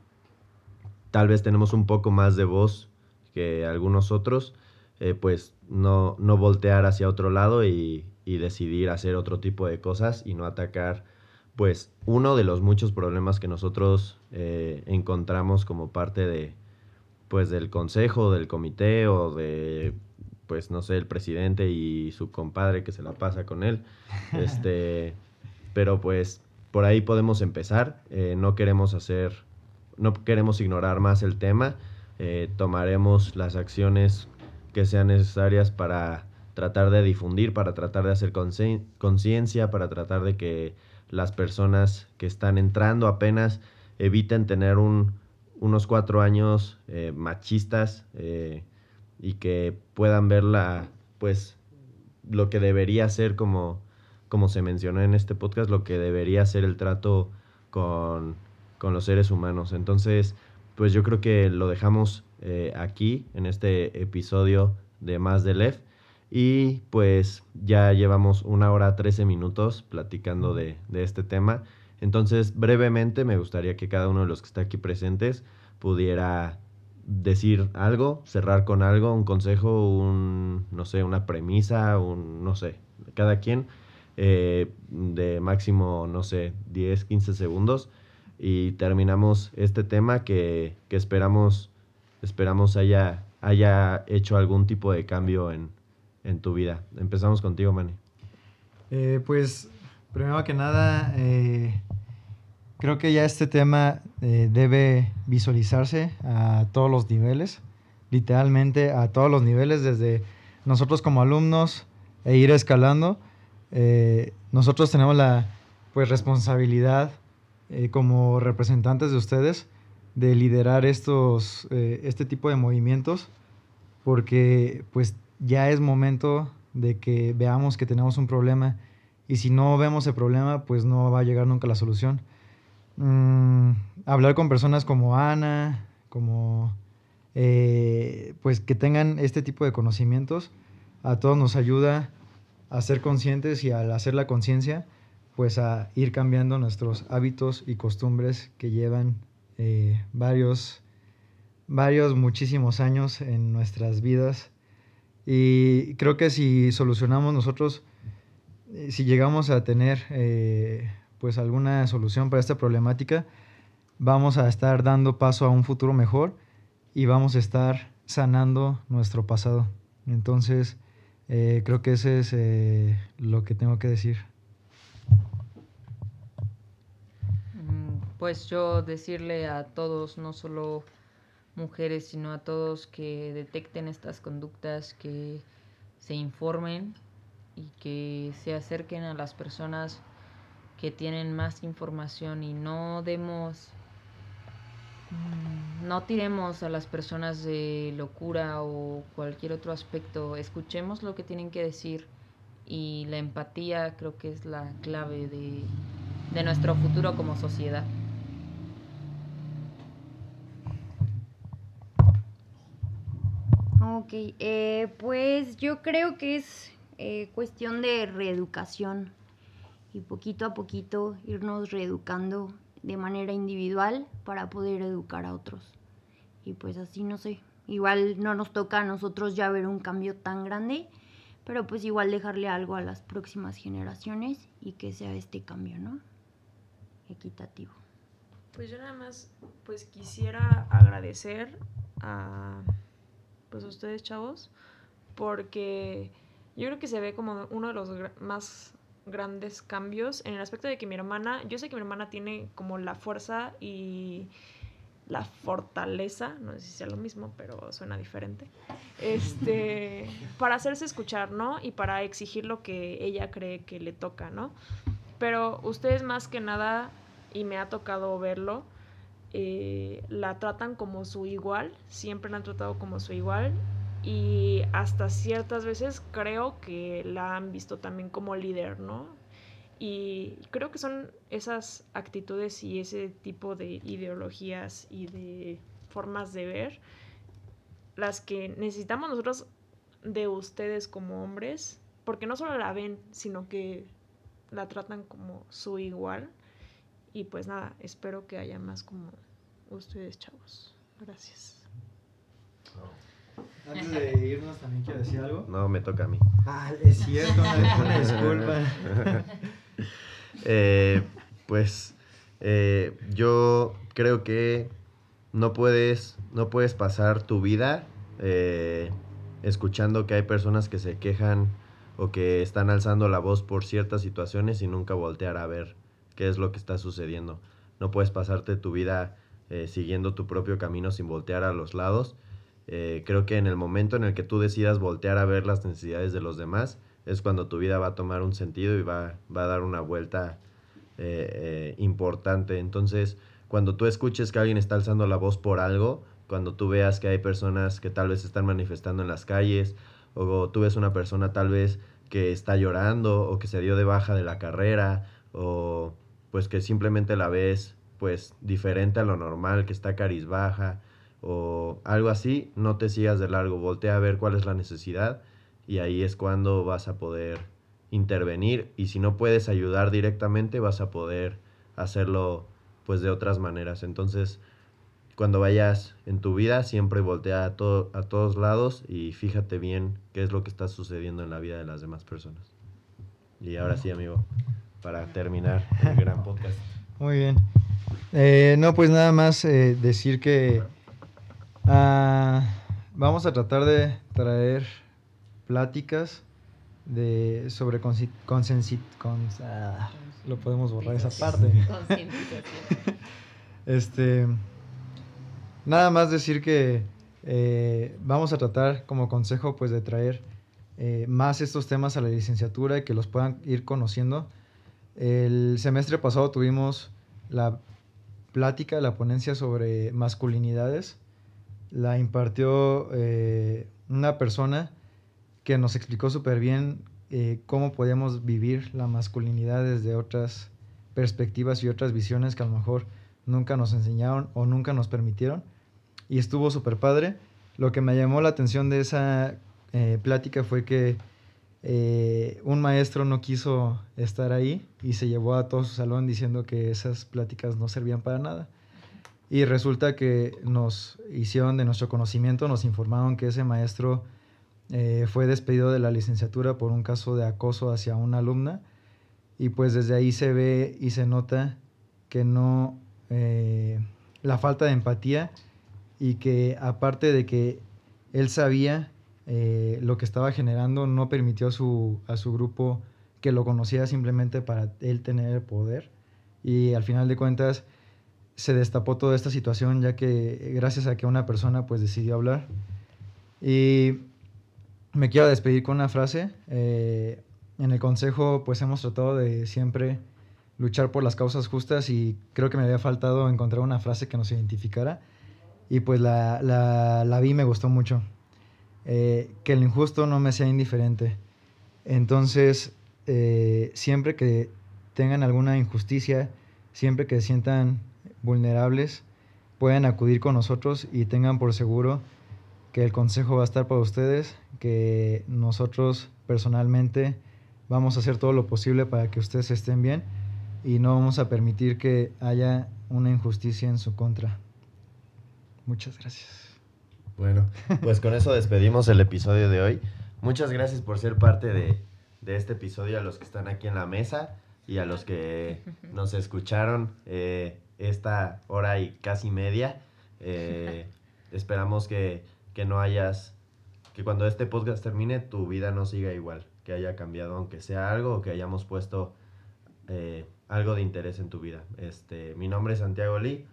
[1.11, 2.89] tal vez tenemos un poco más de voz
[3.35, 4.55] que algunos otros
[5.01, 10.23] eh, pues no, no voltear hacia otro lado y, decidir hacer otro tipo de cosas
[10.27, 11.03] y no atacar
[11.57, 16.55] pues uno de los muchos problemas que nosotros eh, encontramos como parte de
[17.29, 19.95] pues del consejo, del comité o de
[20.49, 23.85] pues no sé, el presidente y su compadre que se la pasa con él.
[24.33, 25.15] Este,
[25.75, 26.43] pero pues
[26.73, 28.03] por ahí podemos empezar.
[28.11, 29.45] Eh, no queremos hacer,
[29.97, 31.77] no queremos ignorar más el tema.
[32.57, 34.27] tomaremos las acciones
[34.73, 40.37] que sean necesarias para tratar de difundir, para tratar de hacer conciencia, para tratar de
[40.37, 40.75] que
[41.11, 43.61] las personas que están entrando apenas
[43.99, 45.13] eviten tener un,
[45.61, 48.65] unos cuatro años eh, machistas eh,
[49.19, 50.89] y que puedan ver la,
[51.19, 51.57] pues,
[52.31, 53.81] lo que debería ser como,
[54.29, 57.31] como se mencionó en este podcast, lo que debería ser el trato
[57.71, 58.37] con,
[58.79, 59.73] con los seres humanos.
[59.73, 60.35] Entonces,
[60.75, 65.81] pues yo creo que lo dejamos eh, aquí en este episodio de Más de Lef.
[66.31, 71.65] Y pues ya llevamos una hora 13 minutos platicando de, este tema.
[72.01, 75.43] Entonces, brevemente me gustaría que cada uno de los que está aquí presentes
[75.79, 76.61] pudiera
[77.09, 82.77] decir algo, cerrar con algo, un consejo, un, no sé, una premisa, un, no sé,
[83.15, 83.67] cada quien,
[84.17, 87.89] eh, de máximo, no sé, 10, 15 segundos.
[88.39, 91.71] Y terminamos este tema que, que esperamos
[92.23, 95.71] esperamos haya, haya hecho algún tipo de cambio en,
[96.43, 96.83] tu vida.
[96.99, 97.95] Empezamos contigo, Manny.
[98.91, 99.71] Eh, pues,
[100.13, 101.81] primero que nada, eh,
[102.79, 107.61] creo que ya este tema eh, debe visualizarse a todos los niveles,
[108.11, 110.23] literalmente a todos los niveles, desde
[110.65, 111.87] nosotros como alumnos
[112.25, 113.19] e ir escalando.
[114.53, 115.47] nosotros tenemos la
[115.93, 117.13] pues, responsabilidad
[117.91, 119.69] como representantes de ustedes
[120.19, 123.29] de liderar estos, eh, este tipo de movimientos,
[124.03, 128.77] porque pues ya es momento de que veamos que tenemos un problema
[129.29, 132.21] y si no vemos el problema, pues no va a llegar nunca la solución.
[132.99, 133.75] Mm,
[134.07, 136.75] hablar con personas como Ana, como
[137.37, 140.51] eh, pues que tengan este tipo de conocimientos,
[141.05, 142.11] a todos nos ayuda
[142.71, 144.85] a ser conscientes y al hacer la conciencia,
[145.37, 149.15] pues a ir cambiando nuestros hábitos y costumbres que llevan
[149.59, 150.83] eh, varios,
[151.69, 154.51] varios, muchísimos años en nuestras vidas.
[155.25, 157.85] Y creo que si solucionamos nosotros,
[158.73, 160.01] eh, si llegamos a tener
[161.19, 163.27] pues alguna solución para esta problemática,
[163.99, 166.37] vamos a estar dando paso a un futuro mejor
[166.95, 169.69] y vamos a estar sanando nuestro pasado.
[170.07, 170.77] Entonces,
[171.29, 174.17] Eh, creo que ese es eh, lo que tengo que decir.
[177.55, 180.85] Mm, Pues yo decirle a todos, no solo
[181.55, 185.43] mujeres, sino a todos que detecten estas conductas, que
[185.99, 186.95] se informen
[187.57, 190.01] y que se acerquen a las personas
[190.79, 193.75] que tienen más información y no demos,
[195.11, 201.25] mm, no tiremos a las personas de locura o cualquier otro aspecto, escuchemos lo que
[201.25, 202.09] tienen que decir
[202.65, 205.67] y la empatía creo que es la clave de,
[206.31, 207.89] de nuestro futuro como sociedad.
[213.81, 219.18] Ok, eh, pues yo creo que es eh, cuestión de reeducación
[219.93, 222.53] y poquito a poquito irnos reeducando
[222.83, 225.73] de manera individual para poder educar a otros.
[226.45, 230.17] Y pues así, no sé, igual no nos toca a nosotros ya ver un cambio
[230.17, 230.89] tan grande,
[231.45, 236.01] pero pues igual dejarle algo a las próximas generaciones y que sea este cambio, ¿no?
[237.09, 237.73] Equitativo.
[238.53, 239.31] Pues yo nada más
[239.65, 241.59] pues quisiera agradecer
[242.01, 242.63] a
[243.51, 244.51] pues a ustedes chavos
[245.15, 246.11] porque
[246.57, 247.91] yo creo que se ve como uno de los
[248.21, 248.75] más
[249.11, 252.49] grandes cambios en el aspecto de que mi hermana, yo sé que mi hermana tiene
[252.55, 254.29] como la fuerza y
[255.09, 258.47] la fortaleza, no sé si sea lo mismo, pero suena diferente,
[259.01, 260.09] este,
[260.39, 261.59] para hacerse escuchar, ¿no?
[261.63, 264.51] Y para exigir lo que ella cree que le toca, ¿no?
[265.19, 266.91] Pero ustedes más que nada,
[267.33, 268.65] y me ha tocado verlo,
[269.33, 273.53] eh, la tratan como su igual, siempre la han tratado como su igual
[274.09, 279.07] y hasta ciertas veces creo que la han visto también como líder, ¿no?
[279.79, 285.61] Y creo que son esas actitudes y ese tipo de ideologías y de
[285.91, 286.81] formas de ver
[287.97, 289.47] las que necesitamos nosotros
[290.03, 293.85] de ustedes como hombres, porque no solo la ven, sino que
[294.51, 296.31] la tratan como su igual.
[297.13, 299.13] Y pues nada, espero que haya más como
[299.69, 300.75] ustedes, chavos.
[300.99, 301.63] Gracias.
[303.71, 305.47] Antes de irnos también quiero decir algo.
[305.49, 306.19] No, me toca a mí.
[306.47, 308.55] Ah, es cierto, una, disculpa.
[310.45, 311.03] Eh,
[311.47, 311.95] pues
[312.41, 314.69] eh, yo creo que
[315.33, 317.87] no puedes, no puedes pasar tu vida
[318.19, 318.91] eh,
[319.43, 321.49] escuchando que hay personas que se quejan
[321.97, 325.75] o que están alzando la voz por ciertas situaciones y nunca voltear a ver
[326.15, 327.41] qué es lo que está sucediendo.
[327.81, 329.17] No puedes pasarte tu vida
[329.51, 332.17] eh, siguiendo tu propio camino sin voltear a los lados.
[332.71, 335.65] Eh, creo que en el momento en el que tú decidas voltear a ver las
[335.65, 339.19] necesidades de los demás, es cuando tu vida va a tomar un sentido y va,
[339.35, 340.39] va a dar una vuelta
[340.99, 342.59] eh, eh, importante.
[342.59, 343.17] Entonces,
[343.49, 347.09] cuando tú escuches que alguien está alzando la voz por algo, cuando tú veas que
[347.09, 349.75] hay personas que tal vez están manifestando en las calles,
[350.13, 351.81] o tú ves una persona tal vez
[352.11, 355.95] que está llorando, o que se dio de baja de la carrera, o
[356.31, 360.83] pues que simplemente la ves pues diferente a lo normal, que está carizbaja,
[361.21, 365.23] o algo así, no te sigas de largo, voltea a ver cuál es la necesidad
[365.67, 367.39] y ahí es cuando vas a poder
[367.91, 371.39] intervenir y si no puedes ayudar directamente vas a poder
[371.77, 372.47] hacerlo
[372.87, 373.83] pues de otras maneras.
[373.83, 374.41] Entonces,
[375.15, 379.99] cuando vayas en tu vida, siempre voltea a, to- a todos lados y fíjate bien
[380.13, 382.43] qué es lo que está sucediendo en la vida de las demás personas.
[383.41, 384.25] Y ahora sí, amigo,
[384.81, 386.57] para terminar el gran podcast.
[386.99, 387.37] Muy bien.
[388.13, 390.63] Eh, no, pues nada más eh, decir que
[391.69, 392.43] ah,
[392.95, 394.67] vamos a tratar de traer
[395.47, 396.23] pláticas
[396.85, 399.91] de sobre consi- consensi- cons- ah,
[400.25, 401.53] lo podemos borrar esa parte.
[403.67, 404.27] Este,
[405.67, 406.87] nada más decir que
[407.23, 410.23] eh, vamos a tratar como consejo pues de traer
[410.79, 414.31] eh, más estos temas a la licenciatura y que los puedan ir conociendo.
[414.97, 416.91] El semestre pasado tuvimos
[417.29, 417.61] la
[418.33, 420.97] plática, la ponencia sobre masculinidades.
[421.71, 424.71] La impartió eh, una persona
[425.45, 430.51] que nos explicó súper bien eh, cómo podíamos vivir la masculinidad desde otras
[430.95, 432.87] perspectivas y otras visiones que a lo mejor
[433.27, 435.43] nunca nos enseñaron o nunca nos permitieron.
[436.09, 437.17] Y estuvo súper padre.
[437.57, 439.35] Lo que me llamó la atención de esa
[439.73, 440.97] eh, plática fue que
[442.45, 446.71] un maestro no quiso estar ahí y se llevó a todo su salón diciendo que
[446.71, 448.49] esas pláticas no servían para nada.
[449.31, 454.05] Y resulta que nos hicieron de nuestro conocimiento, nos informaron que ese maestro
[454.71, 458.63] eh, fue despedido de la licenciatura por un caso de acoso hacia una alumna.
[459.39, 461.59] Y pues desde ahí se ve y se nota
[462.09, 462.79] que no,
[463.11, 463.81] eh,
[464.23, 465.31] la falta de empatía
[466.01, 467.61] y que aparte de que
[468.13, 468.91] él sabía
[469.27, 472.81] eh, lo que estaba generando no permitió a su, a su grupo
[473.21, 475.91] que lo conocía simplemente para él tener poder.
[476.43, 477.65] Y al final de cuentas
[478.39, 482.47] se destapó toda esta situación ya que gracias a que una persona pues decidió hablar.
[483.43, 483.99] Y
[484.93, 486.31] me quiero despedir con una frase.
[486.47, 487.21] Eh,
[487.59, 489.99] en el consejo pues hemos tratado de siempre
[490.57, 494.17] luchar por las causas justas y creo que me había faltado encontrar una frase que
[494.17, 495.01] nos identificara
[495.69, 498.03] y pues la, la, vi y me gustó mucho.
[498.85, 501.17] Eh, que el injusto no me sea indiferente.
[501.85, 502.73] Entonces,
[503.09, 504.49] eh, siempre que
[504.95, 506.31] tengan alguna injusticia,
[506.73, 507.81] siempre que sientan
[508.23, 509.05] vulnerables,
[509.59, 512.01] pueden acudir con nosotros y tengan por seguro
[512.73, 517.17] que el consejo va a estar para ustedes, que nosotros personalmente
[517.69, 520.05] vamos a hacer todo lo posible para que ustedes estén bien
[520.65, 524.39] y no vamos a permitir que haya una injusticia en su contra.
[525.67, 526.49] Muchas gracias.
[527.17, 527.51] Bueno,
[527.83, 529.81] pues con eso despedimos el episodio de hoy.
[530.21, 531.83] Muchas gracias por ser parte de,
[532.27, 534.37] este episodio a los que están aquí en la mesa
[534.67, 535.63] y a los que
[535.93, 539.81] nos escucharon eh, esta hora y casi media.
[540.21, 540.87] Eh,
[541.33, 542.25] esperamos que,
[542.55, 543.35] que no hayas,
[543.95, 547.91] que cuando este podcast termine tu vida no siga igual, que haya cambiado aunque sea
[547.91, 549.15] algo o que hayamos puesto
[549.89, 551.65] eh, algo de interés en tu vida.
[551.77, 553.47] Este, mi nombre es Santiago Lee.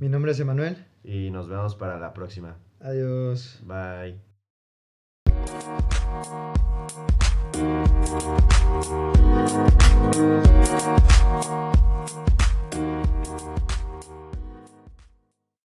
[0.00, 0.84] Mi nombre es Emanuel.
[1.04, 2.56] Y nos vemos para la próxima.
[2.80, 3.62] Adiós.
[3.64, 4.20] Bye.